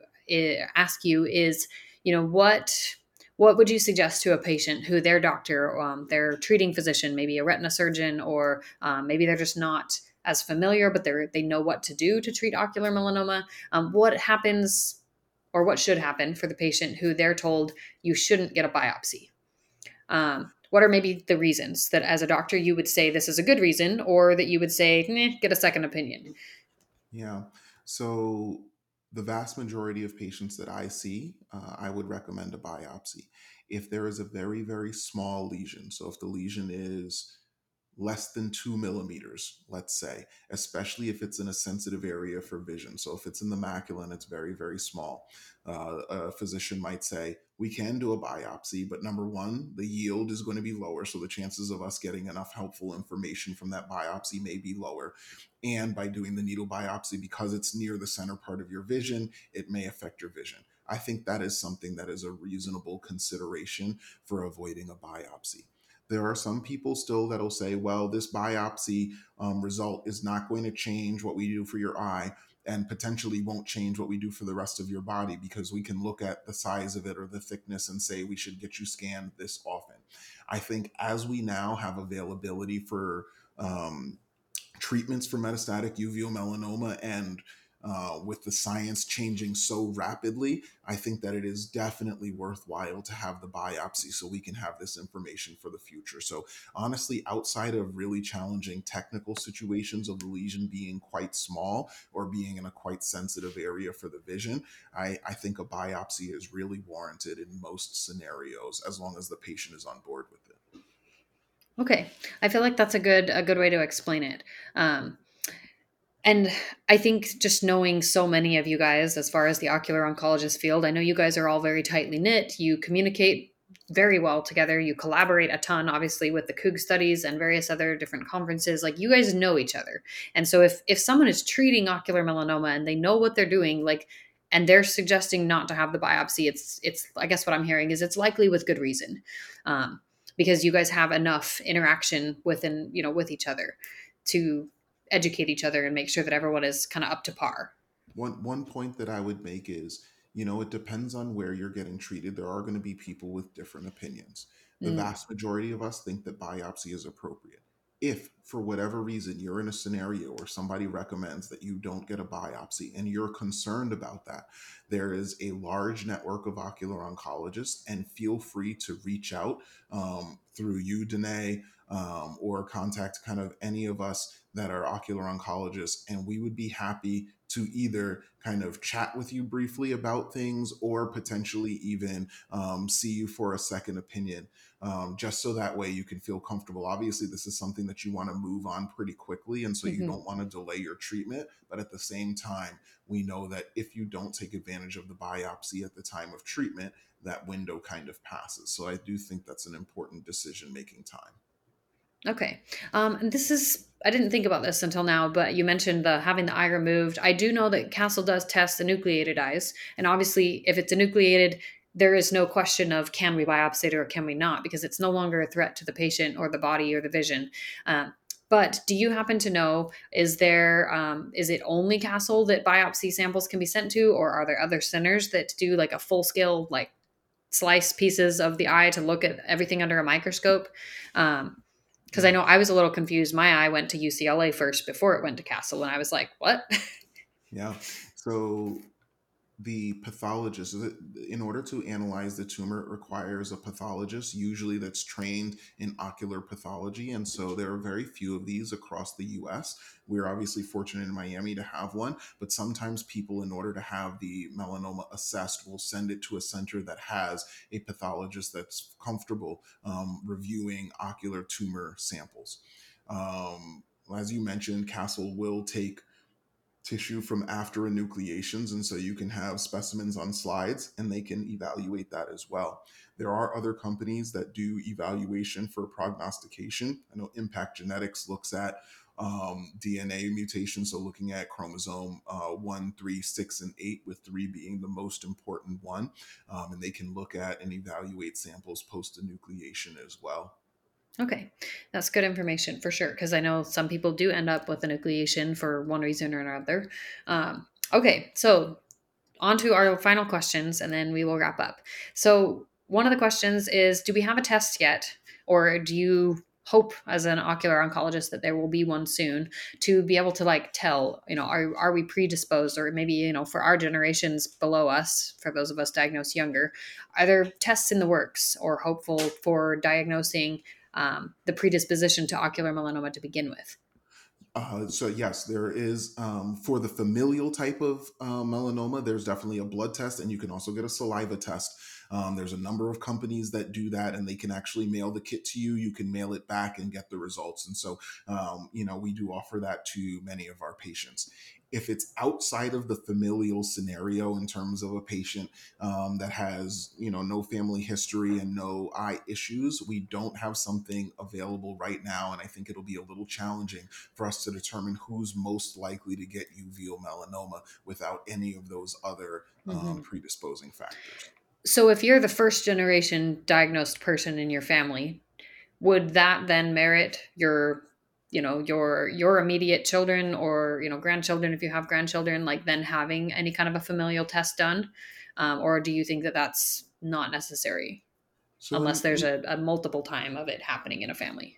ask 0.76 1.04
you 1.04 1.26
is, 1.26 1.68
you 2.04 2.14
know, 2.14 2.26
what 2.26 2.96
what 3.38 3.56
would 3.56 3.70
you 3.70 3.80
suggest 3.80 4.22
to 4.22 4.34
a 4.34 4.38
patient 4.38 4.84
who 4.84 5.00
their 5.00 5.20
doctor, 5.20 5.80
um, 5.80 6.08
their 6.10 6.36
treating 6.36 6.74
physician, 6.74 7.16
maybe 7.16 7.38
a 7.38 7.44
retina 7.44 7.72
surgeon, 7.72 8.20
or 8.20 8.62
um, 8.82 9.08
maybe 9.08 9.26
they're 9.26 9.38
just 9.38 9.58
not 9.58 9.98
as 10.26 10.42
familiar, 10.42 10.90
but 10.90 11.06
they 11.06 11.12
they 11.34 11.42
know 11.42 11.62
what 11.62 11.82
to 11.84 11.94
do 11.94 12.20
to 12.22 12.32
treat 12.32 12.54
ocular 12.54 12.92
melanoma. 12.92 13.44
Um, 13.72 13.94
what 13.94 14.18
happens, 14.18 15.00
or 15.54 15.64
what 15.64 15.80
should 15.80 15.98
happen 15.98 16.36
for 16.36 16.48
the 16.48 16.56
patient 16.56 16.98
who 16.98 17.14
they're 17.14 17.34
told 17.34 17.72
you 18.02 18.14
shouldn't 18.14 18.54
get 18.54 18.66
a 18.66 18.70
biopsy? 18.70 19.30
Um, 20.10 20.52
what 20.70 20.84
are 20.84 20.90
maybe 20.90 21.24
the 21.28 21.38
reasons 21.38 21.90
that, 21.90 22.04
as 22.04 22.22
a 22.22 22.28
doctor, 22.28 22.58
you 22.58 22.76
would 22.76 22.88
say 22.88 23.10
this 23.10 23.30
is 23.30 23.40
a 23.40 23.44
good 23.44 23.60
reason, 23.60 24.02
or 24.02 24.36
that 24.36 24.48
you 24.48 24.60
would 24.60 24.72
say, 24.72 25.38
get 25.42 25.52
a 25.52 25.56
second 25.56 25.86
opinion? 25.86 26.36
Yeah. 27.12 27.44
So 27.86 28.62
the 29.14 29.22
vast 29.22 29.58
majority 29.58 30.04
of 30.04 30.18
patients 30.18 30.56
that 30.58 30.70
I 30.70 30.88
see, 30.88 31.36
uh, 31.52 31.76
I 31.78 31.90
would 31.90 32.08
recommend 32.08 32.54
a 32.54 32.58
biopsy. 32.58 33.28
If 33.70 33.90
there 33.90 34.08
is 34.08 34.20
a 34.20 34.26
very, 34.26 34.62
very 34.62 34.94
small 34.94 35.48
lesion, 35.48 35.92
so 35.92 36.10
if 36.10 36.20
the 36.20 36.28
lesion 36.28 36.70
is 36.72 37.39
less 38.00 38.32
than 38.32 38.50
two 38.50 38.78
millimeters, 38.78 39.60
let's 39.68 40.00
say, 40.00 40.26
especially 40.50 41.10
if 41.10 41.22
it's 41.22 41.40
in 41.40 41.50
a 41.50 41.54
sensitive 41.54 42.06
area 42.06 42.40
for 42.40 42.60
vision. 42.60 42.98
So 42.98 43.14
if 43.14 43.28
it's 43.28 43.42
in 43.42 43.50
the 43.50 43.58
macula 43.58 44.06
and 44.06 44.14
it's 44.14 44.26
very, 44.26 44.54
very 44.54 44.80
small, 44.80 45.28
uh, 45.68 45.98
a 46.10 46.32
physician 46.32 46.82
might 46.82 47.04
say, 47.04 47.38
we 47.58 47.70
can 47.70 48.00
do 48.00 48.14
a 48.14 48.18
biopsy, 48.18 48.88
but 48.90 49.04
number 49.04 49.28
one, 49.28 49.74
the 49.76 49.86
yield 49.86 50.32
is 50.32 50.42
going 50.42 50.56
to 50.56 50.64
be 50.64 50.72
lower. 50.72 51.04
So 51.04 51.20
the 51.20 51.28
chances 51.28 51.72
of 51.72 51.82
us 51.82 52.00
getting 52.00 52.28
enough 52.28 52.54
helpful 52.54 52.96
information 52.96 53.54
from 53.54 53.70
that 53.72 53.90
biopsy 53.90 54.42
may 54.42 54.58
be 54.58 54.74
lower. 54.74 55.14
And 55.62 55.94
by 55.94 56.08
doing 56.08 56.36
the 56.36 56.42
needle 56.42 56.68
biopsy, 56.68 57.20
because 57.20 57.54
it's 57.54 57.76
near 57.76 57.98
the 57.98 58.08
center 58.08 58.38
part 58.38 58.62
of 58.62 58.72
your 58.72 58.84
vision, 58.84 59.32
it 59.52 59.70
may 59.70 59.86
affect 59.86 60.22
your 60.22 60.32
vision. 60.32 60.60
I 60.88 60.98
think 60.98 61.26
that 61.26 61.42
is 61.42 61.60
something 61.60 61.98
that 61.98 62.10
is 62.10 62.24
a 62.24 62.32
reasonable 62.32 63.00
consideration 63.00 64.00
for 64.24 64.44
avoiding 64.44 64.90
a 64.90 64.96
biopsy. 64.96 65.66
There 66.10 66.26
are 66.26 66.36
some 66.36 66.62
people 66.62 66.96
still 66.96 67.28
that'll 67.28 67.52
say, 67.52 67.76
well, 67.76 68.08
this 68.08 68.34
biopsy 68.34 69.12
um, 69.40 69.62
result 69.62 70.08
is 70.08 70.24
not 70.24 70.50
going 70.50 70.64
to 70.64 70.72
change 70.72 71.24
what 71.24 71.36
we 71.36 71.48
do 71.48 71.64
for 71.66 71.78
your 71.78 72.00
eye 72.00 72.32
and 72.66 72.88
potentially 72.88 73.42
won't 73.42 73.66
change 73.66 73.98
what 73.98 74.10
we 74.10 74.18
do 74.18 74.30
for 74.30 74.46
the 74.46 74.54
rest 74.54 74.80
of 74.80 74.90
your 74.90 75.02
body 75.02 75.38
because 75.42 75.72
we 75.72 75.82
can 75.82 76.04
look 76.04 76.22
at 76.22 76.46
the 76.46 76.54
size 76.54 76.96
of 76.96 77.06
it 77.06 77.18
or 77.18 77.28
the 77.28 77.40
thickness 77.40 77.90
and 77.90 78.02
say 78.02 78.24
we 78.24 78.36
should 78.36 78.60
get 78.60 78.80
you 78.80 78.86
scanned 78.86 79.32
this 79.38 79.60
often. 79.66 79.96
I 80.50 80.60
think 80.60 80.92
as 81.00 81.28
we 81.28 81.42
now 81.42 81.76
have 81.76 81.98
availability 81.98 82.80
for 82.80 83.28
um, 83.58 84.20
treatments 84.80 85.28
for 85.28 85.38
metastatic 85.38 85.98
uveal 85.98 86.32
melanoma 86.32 86.98
and 87.02 87.42
uh, 87.84 88.20
with 88.26 88.44
the 88.44 88.52
science 88.52 89.06
changing 89.06 89.56
so 89.56 89.94
rapidly, 89.96 90.64
I 90.86 90.96
think 90.96 91.22
that 91.22 91.34
it 91.34 91.46
is 91.46 91.66
definitely 91.66 92.32
worthwhile 92.32 93.02
to 93.04 93.14
have 93.14 93.40
the 93.40 93.48
biopsy 93.48 94.12
so 94.12 94.28
we 94.28 94.40
can 94.40 94.56
have 94.56 94.78
this 94.80 94.98
information 94.98 95.56
for 95.62 95.70
the 95.70 95.78
future. 95.78 96.20
So, 96.20 96.46
honestly, 96.76 97.24
outside 97.26 97.76
of 97.76 97.96
really 97.96 98.22
challenging 98.22 98.82
technical 98.82 99.36
situations 99.36 100.10
of 100.10 100.20
the 100.20 100.28
lesion 100.28 100.68
being 100.68 101.00
quite 101.00 101.36
small 101.36 101.90
or 102.12 102.26
being 102.26 102.58
in 102.58 102.66
a 102.66 102.72
quite 102.72 103.04
sensitive 103.04 103.58
area 103.58 103.94
for 103.94 104.10
the 104.10 104.20
vision, 104.20 104.64
I, 104.94 105.18
I 105.26 105.34
think 105.34 105.60
a 105.60 105.66
biopsy 105.66 106.36
is 106.36 106.54
really 106.54 106.82
warranted 106.86 107.38
in 107.38 107.62
most 107.62 108.06
scenarios 108.06 108.84
as 108.88 109.00
long 109.00 109.16
as 109.18 109.30
the 109.30 109.38
patient 109.38 109.76
is 109.76 109.86
on 109.86 110.02
board 110.06 110.26
with 110.32 110.42
it. 110.50 110.82
Okay, 111.80 112.12
I 112.42 112.50
feel 112.50 112.60
like 112.60 112.76
that's 112.76 112.96
a 112.96 113.00
good 113.00 113.30
a 113.30 113.42
good 113.42 113.58
way 113.58 113.70
to 113.70 113.82
explain 113.82 114.22
it. 114.22 114.44
Um, 114.76 115.18
and 116.30 116.52
I 116.88 116.98
think 116.98 117.40
just 117.40 117.64
knowing 117.64 118.04
so 118.04 118.28
many 118.28 118.58
of 118.58 118.68
you 118.68 118.78
guys, 118.78 119.18
as 119.18 119.32
far 119.32 119.48
as 119.48 119.58
the 119.58 119.70
ocular 119.70 120.02
oncologist 120.02 120.60
field, 120.60 120.86
I 120.86 120.92
know 120.92 121.02
you 121.02 121.16
guys 121.16 121.40
are 121.40 121.48
all 121.48 121.60
very 121.60 121.82
tightly 121.82 122.20
knit. 122.20 122.60
You 122.60 122.78
communicate 122.78 123.56
very 123.90 124.20
well 124.20 124.44
together. 124.44 124.80
You 124.80 124.94
collaborate 124.94 125.52
a 125.52 125.58
ton, 125.58 125.90
obviously, 125.90 126.30
with 126.30 126.46
the 126.46 126.54
COOG 126.54 126.78
studies 126.78 127.24
and 127.24 127.40
various 127.40 127.72
other 127.72 127.96
different 127.96 128.28
conferences. 128.28 128.84
Like 128.84 129.00
you 129.00 129.10
guys 129.10 129.34
know 129.34 129.58
each 129.58 129.74
other, 129.74 130.04
and 130.36 130.48
so 130.48 130.62
if 130.62 130.84
if 130.86 131.00
someone 131.00 131.28
is 131.28 131.44
treating 131.44 131.88
ocular 131.88 132.24
melanoma 132.24 132.76
and 132.76 132.88
they 132.88 132.94
know 132.94 133.18
what 133.18 133.34
they're 133.34 133.50
doing, 133.50 133.84
like 133.84 134.08
and 134.52 134.70
they're 134.70 134.84
suggesting 134.84 135.48
not 135.48 135.68
to 135.70 135.74
have 135.74 135.94
the 135.94 136.00
biopsy, 136.00 136.48
it's 136.48 136.80
it's 136.84 137.08
I 137.18 137.26
guess 137.26 137.48
what 137.48 137.56
I'm 137.56 137.64
hearing 137.64 137.90
is 137.90 138.04
it's 138.04 138.18
likely 138.18 138.50
with 138.50 138.68
good 138.68 138.78
reason, 138.78 139.24
um, 139.66 140.00
because 140.38 140.64
you 140.64 140.72
guys 140.72 140.92
have 140.92 141.12
enough 141.12 141.60
interaction 141.62 142.38
within 142.44 142.92
you 142.94 143.02
know 143.02 143.10
with 143.10 143.32
each 143.32 143.48
other 143.48 143.78
to 144.26 144.70
educate 145.12 145.50
each 145.50 145.64
other 145.64 145.86
and 145.86 145.96
make 145.96 146.10
sure 146.10 146.24
that 146.24 146.34
everyone 146.34 146.64
is 146.64 146.86
kind 146.86 147.04
of 147.04 147.12
up 147.12 147.24
to 147.24 147.32
par. 147.32 147.72
One 148.16 148.44
one 148.44 148.66
point 148.66 148.98
that 148.98 149.10
I 149.10 149.20
would 149.20 149.44
make 149.44 149.70
is 149.70 150.04
you 150.34 150.46
know, 150.46 150.62
it 150.62 150.70
depends 150.70 151.16
on 151.16 151.34
where 151.34 151.54
you're 151.54 151.70
getting 151.70 151.98
treated. 151.98 152.36
There 152.36 152.50
are 152.50 152.62
going 152.62 152.76
to 152.76 152.80
be 152.80 152.94
people 152.94 153.32
with 153.32 153.54
different 153.54 153.88
opinions. 153.88 154.48
The 154.80 154.92
mm. 154.92 154.96
vast 154.96 155.30
majority 155.30 155.72
of 155.72 155.82
us 155.82 156.04
think 156.04 156.24
that 156.24 156.40
biopsy 156.40 156.94
is 156.94 157.06
appropriate. 157.06 157.60
If, 158.00 158.30
for 158.46 158.62
whatever 158.62 159.02
reason, 159.02 159.40
you're 159.40 159.60
in 159.60 159.68
a 159.68 159.74
scenario 159.74 160.30
where 160.30 160.48
somebody 160.48 160.88
recommends 160.88 161.50
that 161.50 161.62
you 161.62 161.76
don't 161.76 162.08
get 162.08 162.22
a 162.22 162.24
biopsy 162.24 162.98
and 162.98 163.10
you're 163.10 163.34
concerned 163.34 163.92
about 163.92 164.24
that, 164.28 164.46
there 164.88 165.12
is 165.12 165.36
a 165.42 165.52
large 165.52 166.06
network 166.06 166.46
of 166.46 166.58
ocular 166.58 167.00
oncologists, 167.00 167.82
and 167.90 168.08
feel 168.08 168.40
free 168.40 168.74
to 168.76 168.98
reach 169.04 169.34
out 169.34 169.58
um, 169.92 170.40
through 170.56 170.78
you, 170.78 171.04
Danae, 171.04 171.62
um, 171.90 172.38
or 172.40 172.64
contact 172.64 173.20
kind 173.26 173.40
of 173.40 173.56
any 173.62 173.86
of 173.86 174.00
us 174.02 174.40
that 174.54 174.72
are 174.72 174.86
ocular 174.86 175.24
oncologists, 175.24 176.04
and 176.10 176.26
we 176.26 176.40
would 176.40 176.56
be 176.56 176.70
happy 176.70 177.28
to 177.50 177.68
either 177.74 178.24
kind 178.44 178.64
of 178.64 178.82
chat 178.82 179.18
with 179.18 179.34
you 179.34 179.44
briefly 179.44 179.92
about 179.92 180.34
things 180.34 180.72
or 180.82 181.08
potentially 181.08 181.74
even 181.84 182.28
um, 182.52 182.88
see 182.88 183.12
you 183.12 183.28
for 183.28 183.54
a 183.54 183.60
second 183.60 183.98
opinion, 183.98 184.48
um, 184.82 185.16
just 185.18 185.42
so 185.42 185.54
that 185.54 185.76
way 185.76 185.90
you 185.90 186.04
can 186.04 186.20
feel 186.20 186.40
comfortable. 186.40 186.86
Obviously, 186.86 187.28
this 187.28 187.48
is 187.48 187.58
something 187.58 187.88
that 187.88 188.06
you 188.06 188.14
want 188.14 188.30
to 188.30 188.36
move 188.36 188.66
on 188.66 188.88
pretty 188.96 189.14
quickly, 189.14 189.64
and 189.64 189.76
so 189.76 189.88
mm-hmm. 189.88 190.02
you 190.02 190.08
don't 190.08 190.26
want 190.26 190.40
to 190.40 190.46
delay 190.46 190.76
your 190.76 190.96
treatment. 190.96 191.48
But 191.70 191.80
at 191.80 191.92
the 191.92 192.00
same 192.00 192.36
time, 192.36 192.80
we 193.08 193.24
know 193.24 193.48
that 193.48 193.66
if 193.76 193.96
you 193.96 194.06
don't 194.06 194.34
take 194.34 194.54
advantage 194.54 194.96
of 194.96 195.08
the 195.08 195.16
biopsy 195.16 195.84
at 195.84 195.96
the 195.96 196.04
time 196.04 196.34
of 196.34 196.44
treatment, 196.44 196.94
that 197.24 197.48
window 197.48 197.80
kind 197.80 198.10
of 198.10 198.24
passes. 198.24 198.70
So 198.70 198.88
I 198.88 198.96
do 198.98 199.18
think 199.18 199.46
that's 199.46 199.66
an 199.66 199.76
important 199.76 200.26
decision 200.26 200.72
making 200.72 201.04
time. 201.04 201.34
Okay. 202.28 202.62
Um, 202.94 203.16
and 203.16 203.32
this 203.32 203.52
is 203.52 203.86
I 204.06 204.12
didn't 204.12 204.30
think 204.30 204.46
about 204.46 204.64
this 204.64 204.82
until 204.82 205.04
now, 205.04 205.28
but 205.28 205.56
you 205.56 205.66
mentioned 205.66 206.06
the 206.06 206.22
having 206.22 206.46
the 206.46 206.56
eye 206.56 206.68
removed. 206.68 207.20
I 207.22 207.34
do 207.34 207.52
know 207.52 207.70
that 207.70 207.92
Castle 207.92 208.24
does 208.24 208.46
test 208.46 208.78
the 208.78 208.86
nucleated 208.86 209.38
eyes, 209.38 209.74
and 209.98 210.08
obviously, 210.08 210.64
if 210.66 210.78
it's 210.78 210.94
enucleated, 210.94 211.60
there 211.96 212.16
is 212.16 212.32
no 212.32 212.46
question 212.46 212.92
of 212.92 213.12
can 213.12 213.36
we 213.36 213.46
biopsy 213.46 213.86
it 213.86 213.94
or 213.94 214.06
can 214.06 214.26
we 214.26 214.34
not 214.34 214.64
because 214.64 214.84
it's 214.84 215.00
no 215.00 215.10
longer 215.10 215.42
a 215.42 215.48
threat 215.48 215.76
to 215.76 215.86
the 215.86 215.92
patient 215.92 216.38
or 216.38 216.50
the 216.50 216.58
body 216.58 216.94
or 216.94 217.02
the 217.02 217.10
vision. 217.10 217.52
Um, 217.88 218.14
but 218.50 218.80
do 218.88 218.96
you 218.96 219.12
happen 219.12 219.38
to 219.40 219.50
know 219.50 219.92
is 220.14 220.38
there 220.38 220.94
um, 220.94 221.32
is 221.36 221.50
it 221.50 221.62
only 221.66 222.00
Castle 222.00 222.46
that 222.46 222.66
biopsy 222.66 223.12
samples 223.12 223.48
can 223.48 223.60
be 223.60 223.66
sent 223.66 223.92
to, 223.92 224.12
or 224.12 224.32
are 224.32 224.46
there 224.46 224.62
other 224.62 224.82
centers 224.82 225.30
that 225.32 225.54
do 225.58 225.76
like 225.76 225.92
a 225.92 226.00
full 226.00 226.24
scale 226.24 226.68
like 226.72 226.92
slice 227.52 227.92
pieces 227.92 228.40
of 228.40 228.58
the 228.58 228.68
eye 228.68 228.92
to 228.92 229.02
look 229.02 229.24
at 229.24 229.40
everything 229.46 229.84
under 229.84 230.00
a 230.00 230.04
microscope? 230.04 230.70
Um, 231.16 231.64
because 232.10 232.26
I 232.26 232.32
know 232.32 232.42
I 232.42 232.58
was 232.58 232.70
a 232.70 232.74
little 232.74 232.90
confused. 232.90 233.34
My 233.34 233.66
eye 233.66 233.70
went 233.70 233.90
to 233.92 233.98
UCLA 233.98 234.54
first 234.54 234.86
before 234.86 235.16
it 235.16 235.24
went 235.24 235.38
to 235.38 235.44
Castle, 235.44 235.84
and 235.84 235.92
I 235.92 235.98
was 235.98 236.12
like, 236.12 236.30
"What?" 236.40 236.64
yeah. 237.52 237.74
So 238.16 238.80
the 239.62 239.94
pathologist 239.96 240.76
in 241.28 241.42
order 241.42 241.62
to 241.62 241.84
analyze 241.86 242.38
the 242.38 242.46
tumor 242.46 242.82
it 242.82 242.90
requires 242.90 243.52
a 243.52 243.58
pathologist 243.58 244.34
usually 244.34 244.78
that's 244.78 245.04
trained 245.04 245.58
in 245.80 245.96
ocular 246.00 246.40
pathology 246.40 247.12
and 247.12 247.28
so 247.28 247.54
there 247.56 247.72
are 247.72 247.78
very 247.78 248.06
few 248.06 248.36
of 248.36 248.46
these 248.46 248.72
across 248.72 249.16
the 249.16 249.26
US 249.26 249.78
we're 250.08 250.28
obviously 250.28 250.64
fortunate 250.64 251.04
in 251.04 251.14
Miami 251.14 251.56
to 251.56 251.64
have 251.64 251.94
one 251.94 252.16
but 252.40 252.54
sometimes 252.54 253.04
people 253.04 253.44
in 253.44 253.52
order 253.52 253.74
to 253.74 253.82
have 253.82 254.20
the 254.20 254.48
melanoma 254.58 255.04
assessed 255.12 255.70
will 255.70 255.80
send 255.80 256.10
it 256.10 256.22
to 256.22 256.38
a 256.38 256.42
center 256.42 256.82
that 256.82 257.00
has 257.00 257.46
a 257.74 257.80
pathologist 257.80 258.54
that's 258.54 258.96
comfortable 259.04 259.62
um, 259.84 260.22
reviewing 260.26 260.92
ocular 261.00 261.44
tumor 261.44 261.96
samples. 261.98 262.60
Um, 263.10 263.84
as 264.16 264.32
you 264.32 264.42
mentioned 264.42 264.88
castle 264.88 265.36
will 265.36 265.64
take 265.64 266.02
tissue 266.84 267.22
from 267.22 267.46
after 267.50 267.82
enucleations. 267.82 268.72
And 268.72 268.86
so 268.86 268.96
you 268.96 269.14
can 269.14 269.30
have 269.30 269.60
specimens 269.60 270.18
on 270.18 270.34
slides 270.34 270.94
and 270.98 271.12
they 271.12 271.22
can 271.22 271.50
evaluate 271.50 272.10
that 272.12 272.28
as 272.34 272.50
well. 272.50 272.84
There 273.18 273.32
are 273.32 273.56
other 273.56 273.74
companies 273.74 274.32
that 274.32 274.54
do 274.54 274.80
evaluation 274.86 275.68
for 275.68 275.86
prognostication. 275.88 277.02
I 277.12 277.18
know 277.18 277.32
Impact 277.36 277.78
Genetics 277.78 278.30
looks 278.30 278.54
at 278.54 278.78
um, 279.20 279.74
DNA 279.80 280.34
mutations, 280.34 280.92
so 280.92 280.98
looking 280.98 281.34
at 281.34 281.50
chromosome 281.50 282.22
uh, 282.28 282.52
1, 282.52 282.94
3, 282.98 283.22
6, 283.22 283.62
and 283.62 283.74
8, 283.78 284.02
with 284.06 284.20
3 284.20 284.48
being 284.48 284.80
the 284.80 284.88
most 284.88 285.26
important 285.26 285.84
one. 285.84 286.10
Um, 286.50 286.72
and 286.72 286.82
they 286.82 286.92
can 286.92 287.14
look 287.14 287.36
at 287.36 287.62
and 287.62 287.74
evaluate 287.74 288.38
samples 288.38 288.82
post 288.82 289.20
enucleation 289.22 290.04
as 290.06 290.18
well. 290.22 290.59
Okay, 291.20 291.52
that's 291.92 292.10
good 292.10 292.24
information 292.24 292.80
for 292.80 292.92
sure 292.92 293.10
because 293.10 293.34
I 293.34 293.42
know 293.42 293.64
some 293.64 293.90
people 293.90 294.14
do 294.14 294.32
end 294.32 294.50
up 294.50 294.70
with 294.70 294.84
a 294.84 294.88
nucleation 294.88 295.58
for 295.58 295.84
one 295.84 296.02
reason 296.02 296.34
or 296.34 296.40
another. 296.40 296.90
Um, 297.28 297.68
okay, 297.94 298.32
so 298.36 298.80
on 299.42 299.58
to 299.58 299.74
our 299.74 299.98
final 299.98 300.26
questions 300.26 300.80
and 300.80 300.94
then 300.94 301.12
we 301.12 301.26
will 301.26 301.38
wrap 301.38 301.60
up. 301.60 301.82
So, 302.14 302.68
one 302.88 303.06
of 303.06 303.12
the 303.12 303.18
questions 303.18 303.68
is 303.68 304.02
Do 304.02 304.14
we 304.14 304.22
have 304.22 304.38
a 304.38 304.42
test 304.42 304.80
yet? 304.80 305.18
Or 305.46 305.78
do 305.80 305.96
you 305.96 306.44
hope 306.70 306.94
as 307.08 307.26
an 307.26 307.40
ocular 307.40 307.78
oncologist 307.78 308.30
that 308.30 308.44
there 308.44 308.56
will 308.56 308.68
be 308.68 308.84
one 308.84 309.06
soon 309.06 309.50
to 309.80 310.04
be 310.04 310.18
able 310.18 310.32
to 310.32 310.44
like 310.44 310.72
tell 310.72 311.24
you 311.28 311.36
know 311.36 311.42
are, 311.42 311.76
are 311.76 311.92
we 311.92 312.04
predisposed 312.04 312.78
or 312.78 312.92
maybe 312.92 313.14
you 313.14 313.34
know 313.34 313.44
for 313.44 313.64
our 313.64 313.76
generations 313.76 314.46
below 314.46 314.88
us 314.88 315.34
for 315.42 315.52
those 315.52 315.72
of 315.72 315.80
us 315.80 315.90
diagnosed 315.90 316.36
younger 316.36 316.72
are 317.18 317.26
there 317.26 317.46
tests 317.46 317.92
in 317.92 317.98
the 317.98 318.06
works 318.06 318.56
or 318.62 318.78
hopeful 318.78 319.18
for 319.18 319.78
diagnosing 319.78 320.60
um, 320.94 321.36
the 321.46 321.54
predisposition 321.54 322.28
to 322.28 322.36
ocular 322.36 322.74
melanoma 322.74 323.12
to 323.14 323.20
begin 323.20 323.50
with? 323.50 323.78
Uh, 324.56 324.88
so 324.88 325.08
yes, 325.08 325.44
there 325.44 325.72
is 325.72 326.16
um, 326.18 326.56
for 326.56 326.80
the 326.80 326.88
familial 326.88 327.52
type 327.52 327.82
of 327.82 328.10
uh, 328.20 328.44
melanoma. 328.44 329.04
There's 329.04 329.26
definitely 329.26 329.60
a 329.60 329.66
blood 329.66 329.94
test, 329.94 330.20
and 330.20 330.32
you 330.32 330.38
can 330.38 330.50
also 330.50 330.72
get 330.72 330.84
a 330.84 330.90
saliva 330.90 331.38
test. 331.38 331.72
Um, 332.12 332.36
there's 332.36 332.54
a 332.54 332.58
number 332.58 332.90
of 332.90 333.00
companies 333.00 333.52
that 333.52 333.72
do 333.72 333.90
that, 333.92 334.16
and 334.16 334.28
they 334.28 334.36
can 334.36 334.52
actually 334.52 334.88
mail 334.88 335.12
the 335.12 335.22
kit 335.22 335.46
to 335.46 335.60
you. 335.60 335.76
You 335.76 335.92
can 335.92 336.12
mail 336.12 336.34
it 336.34 336.48
back 336.48 336.80
and 336.80 336.92
get 336.92 337.10
the 337.10 337.18
results. 337.18 337.68
And 337.68 337.76
so, 337.76 338.00
um, 338.28 338.70
you 338.74 338.86
know, 338.86 338.98
we 338.98 339.14
do 339.14 339.32
offer 339.32 339.60
that 339.60 339.86
to 339.88 340.20
many 340.24 340.48
of 340.48 340.62
our 340.62 340.74
patients 340.74 341.30
if 341.72 341.90
it's 341.90 342.14
outside 342.18 342.74
of 342.74 342.88
the 342.88 342.96
familial 342.96 343.64
scenario 343.64 344.38
in 344.38 344.48
terms 344.48 344.82
of 344.82 344.94
a 344.94 345.02
patient 345.02 345.50
um, 345.80 346.18
that 346.18 346.32
has 346.32 346.94
you 346.98 347.12
know 347.12 347.22
no 347.22 347.44
family 347.44 347.82
history 347.82 348.40
and 348.40 348.56
no 348.56 348.90
eye 348.96 349.20
issues 349.28 349.82
we 349.88 350.00
don't 350.00 350.38
have 350.38 350.58
something 350.58 351.12
available 351.20 351.76
right 351.78 352.04
now 352.04 352.32
and 352.32 352.42
i 352.42 352.46
think 352.46 352.70
it'll 352.70 352.84
be 352.84 352.96
a 352.96 353.02
little 353.02 353.26
challenging 353.26 353.88
for 354.14 354.26
us 354.26 354.44
to 354.44 354.52
determine 354.52 354.98
who's 355.08 355.36
most 355.36 355.78
likely 355.78 356.16
to 356.16 356.26
get 356.26 356.48
uveal 356.58 357.00
melanoma 357.04 357.62
without 357.86 358.22
any 358.28 358.56
of 358.56 358.68
those 358.70 358.96
other 359.04 359.44
um, 359.68 359.76
mm-hmm. 359.76 360.02
predisposing 360.02 360.72
factors 360.72 361.30
so 361.66 361.90
if 361.90 362.04
you're 362.04 362.20
the 362.20 362.28
first 362.28 362.66
generation 362.66 363.42
diagnosed 363.46 364.00
person 364.00 364.40
in 364.40 364.50
your 364.50 364.62
family 364.62 365.22
would 365.80 366.14
that 366.14 366.48
then 366.48 366.74
merit 366.74 367.20
your 367.36 367.84
you 368.32 368.42
know 368.42 368.60
your 368.60 369.08
your 369.10 369.40
immediate 369.40 369.86
children 369.86 370.36
or 370.36 370.82
you 370.84 370.90
know 370.90 370.98
grandchildren 370.98 371.54
if 371.54 371.62
you 371.62 371.70
have 371.70 371.88
grandchildren 371.88 372.46
like 372.46 372.66
then 372.66 372.84
having 372.84 373.34
any 373.34 373.52
kind 373.52 373.70
of 373.70 373.76
a 373.76 373.80
familial 373.80 374.26
test 374.26 374.58
done? 374.58 374.92
Um, 375.38 375.60
or 375.60 375.80
do 375.80 375.92
you 375.92 376.04
think 376.04 376.24
that 376.24 376.34
that's 376.34 376.84
not 377.02 377.32
necessary 377.32 378.04
so 378.60 378.76
unless 378.76 379.02
there's 379.02 379.24
a, 379.24 379.42
a 379.48 379.56
multiple 379.56 380.02
time 380.02 380.36
of 380.36 380.50
it 380.50 380.62
happening 380.62 381.02
in 381.02 381.10
a 381.10 381.16
family? 381.16 381.58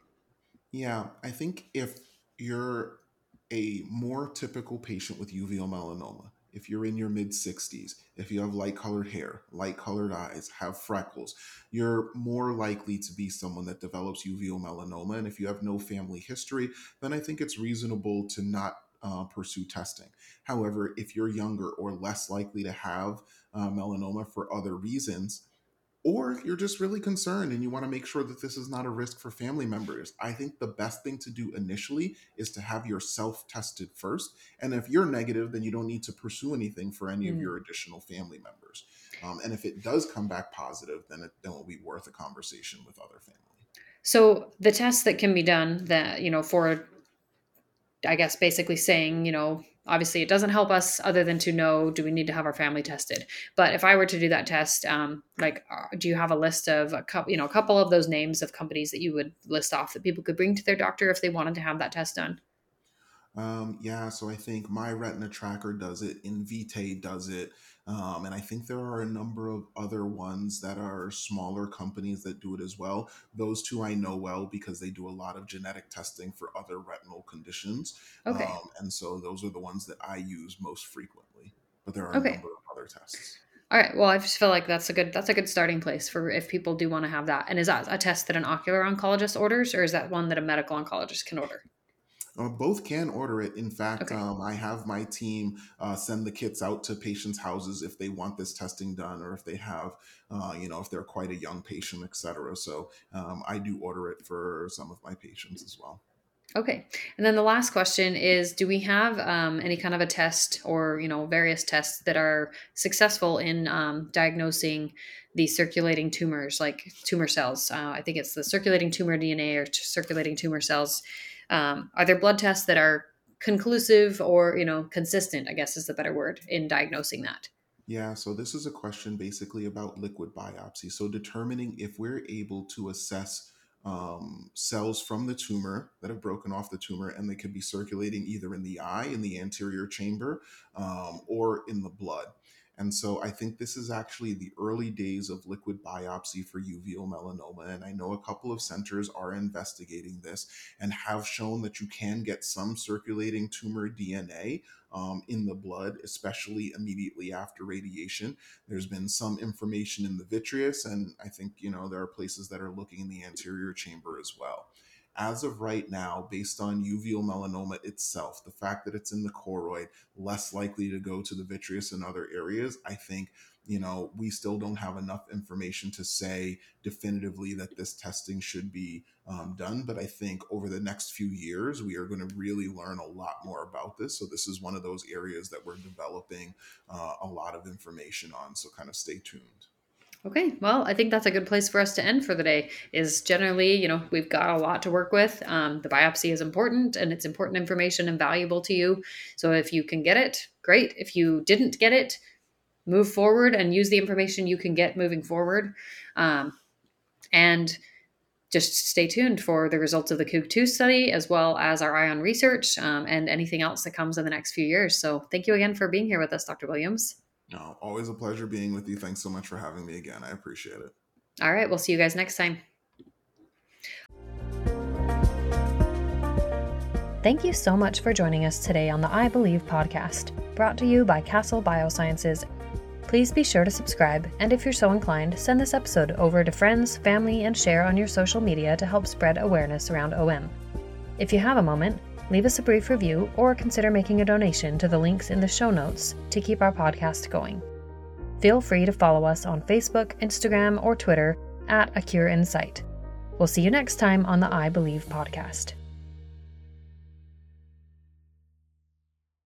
Yeah 0.71 1.07
i 1.23 1.29
think 1.29 1.65
if 1.73 1.99
you're 2.37 2.99
a 3.51 3.81
more 3.89 4.29
typical 4.29 4.77
patient 4.77 5.19
with 5.19 5.33
uveal 5.33 5.67
melanoma 5.69 6.31
if 6.53 6.69
you're 6.69 6.85
in 6.85 6.97
your 6.97 7.09
mid 7.09 7.31
60s, 7.31 7.95
if 8.15 8.31
you 8.31 8.41
have 8.41 8.53
light 8.53 8.75
colored 8.75 9.07
hair, 9.07 9.41
light 9.51 9.77
colored 9.77 10.11
eyes, 10.11 10.49
have 10.59 10.77
freckles, 10.77 11.35
you're 11.71 12.09
more 12.13 12.53
likely 12.53 12.97
to 12.97 13.13
be 13.13 13.29
someone 13.29 13.65
that 13.65 13.81
develops 13.81 14.27
uveal 14.27 14.61
melanoma. 14.61 15.17
And 15.17 15.27
if 15.27 15.39
you 15.39 15.47
have 15.47 15.63
no 15.63 15.79
family 15.79 16.19
history, 16.19 16.69
then 17.01 17.13
I 17.13 17.19
think 17.19 17.41
it's 17.41 17.57
reasonable 17.57 18.27
to 18.29 18.41
not 18.41 18.75
uh, 19.03 19.23
pursue 19.25 19.65
testing. 19.65 20.09
However, 20.43 20.93
if 20.97 21.15
you're 21.15 21.27
younger 21.27 21.71
or 21.71 21.93
less 21.93 22.29
likely 22.29 22.63
to 22.63 22.71
have 22.71 23.21
uh, 23.53 23.69
melanoma 23.69 24.31
for 24.31 24.53
other 24.53 24.75
reasons, 24.75 25.43
or 26.03 26.41
you're 26.43 26.55
just 26.55 26.79
really 26.79 26.99
concerned 26.99 27.51
and 27.51 27.61
you 27.61 27.69
want 27.69 27.85
to 27.85 27.91
make 27.91 28.05
sure 28.05 28.23
that 28.23 28.41
this 28.41 28.57
is 28.57 28.69
not 28.69 28.85
a 28.85 28.89
risk 28.89 29.19
for 29.19 29.29
family 29.29 29.65
members. 29.65 30.13
I 30.19 30.31
think 30.31 30.57
the 30.57 30.67
best 30.67 31.03
thing 31.03 31.19
to 31.19 31.29
do 31.29 31.53
initially 31.55 32.15
is 32.37 32.51
to 32.51 32.61
have 32.61 32.87
yourself 32.87 33.47
tested 33.47 33.89
first. 33.93 34.31
And 34.61 34.73
if 34.73 34.89
you're 34.89 35.05
negative, 35.05 35.51
then 35.51 35.61
you 35.61 35.71
don't 35.71 35.87
need 35.87 36.03
to 36.03 36.13
pursue 36.13 36.55
anything 36.55 36.91
for 36.91 37.09
any 37.09 37.27
mm. 37.27 37.33
of 37.33 37.37
your 37.39 37.57
additional 37.57 37.99
family 37.99 38.39
members. 38.39 38.85
Um, 39.23 39.39
and 39.43 39.53
if 39.53 39.63
it 39.63 39.83
does 39.83 40.11
come 40.11 40.27
back 40.27 40.51
positive, 40.51 41.03
then 41.09 41.21
it 41.21 41.31
then 41.43 41.51
will 41.51 41.65
be 41.65 41.77
worth 41.83 42.07
a 42.07 42.11
conversation 42.11 42.79
with 42.87 42.97
other 42.97 43.19
family. 43.19 43.39
So 44.03 44.51
the 44.59 44.71
tests 44.71 45.03
that 45.03 45.19
can 45.19 45.33
be 45.33 45.43
done 45.43 45.85
that 45.85 46.21
you 46.21 46.31
know 46.31 46.41
for, 46.41 46.87
I 48.05 48.15
guess 48.15 48.35
basically 48.35 48.75
saying 48.75 49.25
you 49.25 49.31
know 49.31 49.63
obviously 49.87 50.21
it 50.21 50.29
doesn't 50.29 50.51
help 50.51 50.69
us 50.69 50.99
other 51.03 51.23
than 51.23 51.39
to 51.39 51.51
know 51.51 51.89
do 51.89 52.03
we 52.03 52.11
need 52.11 52.27
to 52.27 52.33
have 52.33 52.45
our 52.45 52.53
family 52.53 52.83
tested? 52.83 53.25
But 53.55 53.73
if 53.73 53.83
i 53.83 53.95
were 53.95 54.05
to 54.05 54.19
do 54.19 54.29
that 54.29 54.47
test 54.47 54.85
um, 54.85 55.23
like 55.37 55.63
uh, 55.71 55.87
do 55.97 56.07
you 56.07 56.15
have 56.15 56.31
a 56.31 56.35
list 56.35 56.67
of 56.67 56.93
a 56.93 57.03
couple 57.03 57.31
you 57.31 57.37
know 57.37 57.45
a 57.45 57.49
couple 57.49 57.77
of 57.77 57.89
those 57.89 58.07
names 58.07 58.41
of 58.41 58.53
companies 58.53 58.91
that 58.91 59.01
you 59.01 59.13
would 59.13 59.33
list 59.47 59.73
off 59.73 59.93
that 59.93 60.03
people 60.03 60.23
could 60.23 60.37
bring 60.37 60.55
to 60.55 60.63
their 60.63 60.75
doctor 60.75 61.09
if 61.09 61.21
they 61.21 61.29
wanted 61.29 61.55
to 61.55 61.61
have 61.61 61.79
that 61.79 61.91
test 61.91 62.15
done 62.15 62.39
um, 63.35 63.79
yeah, 63.81 64.09
so 64.09 64.29
I 64.29 64.35
think 64.35 64.69
My 64.69 64.91
Retina 64.91 65.29
Tracker 65.29 65.73
does 65.73 66.01
it, 66.01 66.23
Invitae 66.23 67.01
does 67.01 67.29
it, 67.29 67.51
um, 67.87 68.25
and 68.25 68.35
I 68.35 68.39
think 68.39 68.67
there 68.67 68.79
are 68.79 69.01
a 69.01 69.05
number 69.05 69.47
of 69.49 69.65
other 69.75 70.05
ones 70.05 70.61
that 70.61 70.77
are 70.77 71.09
smaller 71.11 71.65
companies 71.65 72.23
that 72.23 72.39
do 72.39 72.55
it 72.55 72.61
as 72.61 72.77
well. 72.77 73.09
Those 73.33 73.63
two 73.63 73.81
I 73.83 73.93
know 73.95 74.15
well 74.17 74.45
because 74.45 74.79
they 74.79 74.89
do 74.89 75.07
a 75.07 75.11
lot 75.11 75.37
of 75.37 75.47
genetic 75.47 75.89
testing 75.89 76.31
for 76.31 76.51
other 76.57 76.79
retinal 76.79 77.23
conditions. 77.23 77.99
Okay. 78.27 78.43
Um, 78.43 78.69
and 78.79 78.91
so 78.91 79.19
those 79.19 79.43
are 79.43 79.49
the 79.49 79.59
ones 79.59 79.85
that 79.87 79.97
I 80.01 80.17
use 80.17 80.57
most 80.59 80.85
frequently. 80.87 81.53
But 81.85 81.95
there 81.95 82.05
are 82.07 82.15
Okay. 82.17 82.29
a 82.29 82.33
number 82.33 82.49
of 82.49 82.63
other 82.71 82.85
tests. 82.87 83.39
All 83.71 83.79
right. 83.79 83.95
Well, 83.95 84.09
I 84.09 84.17
just 84.17 84.37
feel 84.37 84.49
like 84.49 84.67
that's 84.67 84.89
a 84.89 84.93
good 84.93 85.13
that's 85.13 85.29
a 85.29 85.33
good 85.33 85.47
starting 85.49 85.79
place 85.79 86.07
for 86.09 86.29
if 86.29 86.49
people 86.49 86.75
do 86.75 86.89
want 86.89 87.05
to 87.05 87.09
have 87.09 87.25
that. 87.27 87.45
And 87.49 87.57
is 87.57 87.67
that 87.67 87.87
a 87.89 87.97
test 87.97 88.27
that 88.27 88.35
an 88.35 88.45
ocular 88.45 88.81
oncologist 88.83 89.39
orders, 89.39 89.73
or 89.73 89.83
is 89.83 89.93
that 89.93 90.09
one 90.11 90.29
that 90.29 90.37
a 90.37 90.41
medical 90.41 90.77
oncologist 90.77 91.25
can 91.25 91.39
order? 91.39 91.63
Uh, 92.41 92.49
both 92.49 92.83
can 92.83 93.09
order 93.09 93.41
it. 93.41 93.55
In 93.55 93.69
fact, 93.69 94.03
Okay. 94.03 94.15
um, 94.15 94.41
I 94.41 94.53
have 94.53 94.87
my 94.87 95.03
team 95.03 95.57
uh, 95.79 95.95
send 95.95 96.25
the 96.25 96.31
kits 96.31 96.61
out 96.61 96.83
to 96.85 96.95
patients' 96.95 97.39
houses 97.39 97.83
if 97.83 97.97
they 97.97 98.09
want 98.09 98.37
this 98.37 98.53
testing 98.53 98.95
done, 98.95 99.21
or 99.21 99.33
if 99.33 99.43
they 99.45 99.57
have, 99.57 99.95
uh, 100.31 100.53
you 100.59 100.67
know, 100.67 100.79
if 100.79 100.89
they're 100.89 101.03
quite 101.03 101.29
a 101.29 101.35
young 101.35 101.61
patient, 101.61 102.03
et 102.03 102.15
cetera. 102.15 102.55
So 102.55 102.89
um, 103.13 103.43
I 103.47 103.59
do 103.59 103.77
order 103.79 104.09
it 104.11 104.25
for 104.25 104.67
some 104.69 104.89
of 104.91 104.97
my 105.03 105.13
patients 105.13 105.63
as 105.63 105.77
well. 105.79 106.01
Okay. 106.53 106.85
And 107.17 107.25
then 107.25 107.35
the 107.35 107.41
last 107.43 107.69
question 107.69 108.15
is 108.15 108.51
do 108.51 108.67
we 108.67 108.79
have 108.81 109.19
um, 109.19 109.61
any 109.61 109.77
kind 109.77 109.95
of 109.95 110.01
a 110.01 110.05
test 110.05 110.59
or, 110.65 110.99
you 110.99 111.07
know, 111.07 111.25
various 111.25 111.63
tests 111.63 112.01
that 112.03 112.17
are 112.17 112.51
successful 112.73 113.37
in 113.37 113.69
um, 113.69 114.09
diagnosing 114.11 114.91
the 115.33 115.47
circulating 115.47 116.11
tumors, 116.11 116.59
like 116.59 116.91
tumor 117.05 117.27
cells? 117.27 117.71
Uh, 117.71 117.93
I 117.95 118.01
think 118.01 118.17
it's 118.17 118.33
the 118.33 118.43
circulating 118.43 118.91
tumor 118.91 119.17
DNA 119.17 119.55
or 119.55 119.65
circulating 119.71 120.35
tumor 120.35 120.59
cells. 120.59 121.03
Um, 121.51 121.91
are 121.95 122.05
there 122.05 122.17
blood 122.17 122.39
tests 122.39 122.65
that 122.65 122.77
are 122.77 123.05
conclusive 123.39 124.21
or, 124.21 124.57
you 124.57 124.65
know, 124.65 124.83
consistent, 124.83 125.47
I 125.49 125.53
guess 125.53 125.77
is 125.77 125.85
the 125.85 125.93
better 125.93 126.13
word, 126.13 126.39
in 126.47 126.67
diagnosing 126.67 127.21
that? 127.23 127.49
Yeah, 127.87 128.13
so 128.13 128.33
this 128.33 128.55
is 128.55 128.65
a 128.65 128.71
question 128.71 129.17
basically 129.17 129.65
about 129.65 129.99
liquid 129.99 130.33
biopsy. 130.33 130.91
So 130.91 131.07
determining 131.09 131.75
if 131.77 131.99
we're 131.99 132.23
able 132.29 132.65
to 132.75 132.89
assess 132.89 133.51
um, 133.83 134.51
cells 134.53 135.01
from 135.01 135.25
the 135.25 135.33
tumor 135.33 135.91
that 136.01 136.09
have 136.09 136.21
broken 136.21 136.51
off 136.53 136.69
the 136.69 136.77
tumor 136.77 137.09
and 137.09 137.29
they 137.29 137.35
could 137.35 137.53
be 137.53 137.61
circulating 137.61 138.23
either 138.27 138.53
in 138.53 138.61
the 138.61 138.79
eye, 138.79 139.05
in 139.05 139.21
the 139.21 139.39
anterior 139.39 139.87
chamber, 139.87 140.41
um, 140.75 141.21
or 141.27 141.63
in 141.67 141.81
the 141.81 141.89
blood. 141.89 142.27
And 142.81 142.91
so 142.91 143.21
I 143.21 143.29
think 143.29 143.59
this 143.59 143.77
is 143.77 143.91
actually 143.91 144.33
the 144.33 144.51
early 144.59 144.89
days 144.89 145.29
of 145.29 145.45
liquid 145.45 145.83
biopsy 145.83 146.43
for 146.43 146.59
uveal 146.59 147.07
melanoma. 147.07 147.69
And 147.69 147.83
I 147.83 147.91
know 147.91 148.13
a 148.13 148.21
couple 148.21 148.51
of 148.51 148.59
centers 148.59 149.07
are 149.07 149.35
investigating 149.35 150.19
this 150.23 150.47
and 150.79 150.91
have 150.91 151.27
shown 151.27 151.61
that 151.61 151.79
you 151.79 151.85
can 151.85 152.23
get 152.23 152.43
some 152.43 152.75
circulating 152.75 153.49
tumor 153.49 153.87
DNA 153.87 154.63
um, 154.91 155.21
in 155.27 155.45
the 155.45 155.53
blood, 155.53 155.97
especially 156.03 156.73
immediately 156.75 157.31
after 157.31 157.65
radiation. 157.65 158.35
There's 158.67 158.87
been 158.87 159.07
some 159.07 159.37
information 159.37 160.03
in 160.03 160.17
the 160.17 160.25
vitreous, 160.25 160.83
and 160.83 161.13
I 161.23 161.29
think, 161.29 161.53
you 161.59 161.69
know, 161.69 161.87
there 161.87 162.01
are 162.01 162.07
places 162.07 162.49
that 162.49 162.61
are 162.61 162.71
looking 162.71 163.01
in 163.01 163.09
the 163.09 163.23
anterior 163.23 163.73
chamber 163.73 164.17
as 164.19 164.33
well. 164.39 164.69
As 165.17 165.43
of 165.43 165.59
right 165.59 165.89
now, 165.89 166.27
based 166.31 166.61
on 166.61 166.85
uveal 166.85 167.23
melanoma 167.23 167.83
itself, 167.83 168.43
the 168.45 168.51
fact 168.51 168.85
that 168.85 168.95
it's 168.95 169.11
in 169.11 169.23
the 169.23 169.29
choroid, 169.29 169.87
less 170.15 170.53
likely 170.53 170.89
to 170.89 170.99
go 170.99 171.21
to 171.21 171.35
the 171.35 171.43
vitreous 171.43 171.91
and 171.91 172.03
other 172.03 172.29
areas, 172.33 172.77
I 172.85 172.95
think, 172.95 173.29
you 173.65 173.79
know, 173.79 174.11
we 174.17 174.29
still 174.29 174.57
don't 174.57 174.77
have 174.77 174.97
enough 174.97 175.25
information 175.31 175.91
to 175.91 176.05
say 176.05 176.59
definitively 176.81 177.53
that 177.55 177.77
this 177.77 177.93
testing 177.93 178.39
should 178.39 178.71
be 178.71 179.03
um, 179.27 179.55
done. 179.57 179.83
But 179.85 179.99
I 179.99 180.05
think 180.05 180.43
over 180.49 180.69
the 180.69 180.79
next 180.79 181.11
few 181.11 181.27
years, 181.27 181.83
we 181.83 181.95
are 181.97 182.05
going 182.05 182.25
to 182.27 182.35
really 182.35 182.67
learn 182.67 182.99
a 182.99 183.05
lot 183.05 183.35
more 183.43 183.63
about 183.63 183.97
this. 183.97 184.17
So 184.17 184.25
this 184.25 184.47
is 184.47 184.61
one 184.61 184.75
of 184.75 184.83
those 184.83 185.05
areas 185.13 185.49
that 185.49 185.65
we're 185.65 185.75
developing 185.75 186.53
uh, 186.89 187.15
a 187.21 187.27
lot 187.27 187.53
of 187.53 187.67
information 187.67 188.31
on. 188.33 188.55
So 188.55 188.69
kind 188.75 188.89
of 188.89 188.95
stay 188.95 189.19
tuned. 189.23 189.67
Okay, 190.23 190.53
well, 190.61 190.83
I 190.83 190.93
think 190.93 191.09
that's 191.09 191.25
a 191.25 191.31
good 191.31 191.47
place 191.47 191.67
for 191.67 191.79
us 191.81 191.95
to 191.95 192.05
end 192.05 192.23
for 192.25 192.35
the 192.35 192.43
day. 192.43 192.69
Is 192.93 193.21
generally, 193.23 193.73
you 193.73 193.87
know, 193.87 194.03
we've 194.11 194.29
got 194.29 194.55
a 194.55 194.61
lot 194.61 194.83
to 194.83 194.91
work 194.91 195.11
with. 195.11 195.41
Um, 195.47 195.81
the 195.81 195.89
biopsy 195.89 196.31
is 196.31 196.41
important 196.41 196.95
and 196.95 197.11
it's 197.11 197.25
important 197.25 197.57
information 197.57 198.07
and 198.07 198.19
valuable 198.19 198.61
to 198.61 198.73
you. 198.73 199.01
So 199.35 199.51
if 199.51 199.73
you 199.73 199.83
can 199.83 200.03
get 200.03 200.17
it, 200.17 200.47
great. 200.63 200.93
If 200.95 201.15
you 201.15 201.41
didn't 201.45 201.79
get 201.79 201.91
it, 201.91 202.19
move 202.85 203.11
forward 203.11 203.55
and 203.55 203.73
use 203.73 203.89
the 203.89 203.97
information 203.97 204.45
you 204.45 204.57
can 204.57 204.75
get 204.75 204.95
moving 204.95 205.23
forward. 205.23 205.73
Um, 206.15 206.53
and 207.33 207.75
just 208.51 208.89
stay 208.89 209.07
tuned 209.07 209.41
for 209.41 209.69
the 209.69 209.79
results 209.79 210.11
of 210.11 210.17
the 210.19 210.25
COOG 210.25 210.49
2 210.49 210.65
study 210.67 211.11
as 211.11 211.29
well 211.29 211.57
as 211.57 211.81
our 211.81 211.95
ION 211.95 212.19
research 212.19 212.77
um, 212.77 213.05
and 213.07 213.29
anything 213.29 213.61
else 213.61 213.83
that 213.83 213.91
comes 213.91 214.17
in 214.17 214.25
the 214.25 214.29
next 214.29 214.51
few 214.51 214.65
years. 214.65 214.97
So 214.97 215.21
thank 215.31 215.47
you 215.47 215.55
again 215.55 215.73
for 215.73 215.87
being 215.87 216.05
here 216.05 216.19
with 216.19 216.33
us, 216.33 216.43
Dr. 216.43 216.67
Williams. 216.67 217.20
No, 217.51 217.77
always 217.81 218.07
a 218.09 218.13
pleasure 218.13 218.47
being 218.47 218.73
with 218.73 218.87
you. 218.87 218.95
Thanks 218.95 219.21
so 219.21 219.29
much 219.29 219.47
for 219.47 219.57
having 219.57 219.85
me 219.85 219.97
again. 219.97 220.23
I 220.23 220.31
appreciate 220.31 220.77
it. 220.77 220.91
All 221.41 221.53
right, 221.53 221.67
we'll 221.69 221.77
see 221.77 221.91
you 221.91 221.97
guys 221.97 222.15
next 222.15 222.37
time. 222.37 222.59
Thank 227.23 227.43
you 227.43 227.53
so 227.53 227.77
much 227.77 227.99
for 227.99 228.13
joining 228.13 228.45
us 228.45 228.65
today 228.65 228.89
on 228.89 228.99
the 228.99 229.13
Eye 229.13 229.29
Believe 229.29 229.65
podcast, 229.67 230.31
brought 230.55 230.77
to 230.79 230.87
you 230.87 231.05
by 231.05 231.21
Castle 231.21 231.61
Biosciences. 231.61 232.45
Please 233.03 233.31
be 233.31 233.43
sure 233.43 233.63
to 233.63 233.69
subscribe, 233.69 234.27
and 234.39 234.51
if 234.51 234.65
you're 234.65 234.73
so 234.73 234.91
inclined, 234.91 235.37
send 235.37 235.59
this 235.59 235.73
episode 235.73 236.11
over 236.13 236.43
to 236.43 236.51
friends, 236.51 236.97
family, 236.97 237.43
and 237.43 237.55
share 237.55 237.83
on 237.83 237.95
your 237.95 238.07
social 238.07 238.41
media 238.41 238.75
to 238.77 238.85
help 238.85 239.05
spread 239.05 239.37
awareness 239.37 239.91
around 239.91 240.13
OM. 240.13 240.49
If 241.19 241.31
you 241.31 241.37
have 241.39 241.57
a 241.57 241.61
moment, 241.61 241.99
leave 242.31 242.45
us 242.45 242.57
a 242.57 242.63
brief 242.63 242.89
review 242.89 243.29
or 243.35 243.53
consider 243.53 243.91
making 243.91 244.21
a 244.21 244.25
donation 244.25 244.77
to 244.77 244.87
the 244.87 244.97
links 244.97 245.29
in 245.29 245.39
the 245.39 245.47
show 245.47 245.69
notes 245.69 246.15
to 246.29 246.41
keep 246.41 246.61
our 246.61 246.71
podcast 246.71 247.29
going. 247.29 247.61
Feel 248.39 248.61
free 248.61 248.85
to 248.85 248.91
follow 248.91 249.25
us 249.25 249.45
on 249.45 249.61
Facebook, 249.61 250.17
Instagram, 250.21 250.83
or 250.83 250.95
Twitter 250.95 251.37
at 251.67 251.91
A 251.95 252.01
Cure 252.01 252.29
in 252.29 252.43
Sight. 252.43 252.81
We'll 253.37 253.47
see 253.47 253.61
you 253.61 253.69
next 253.69 253.97
time 253.97 254.25
on 254.25 254.39
the 254.39 254.51
Eye 254.51 254.69
Believe 254.69 255.05
podcast. 255.05 255.73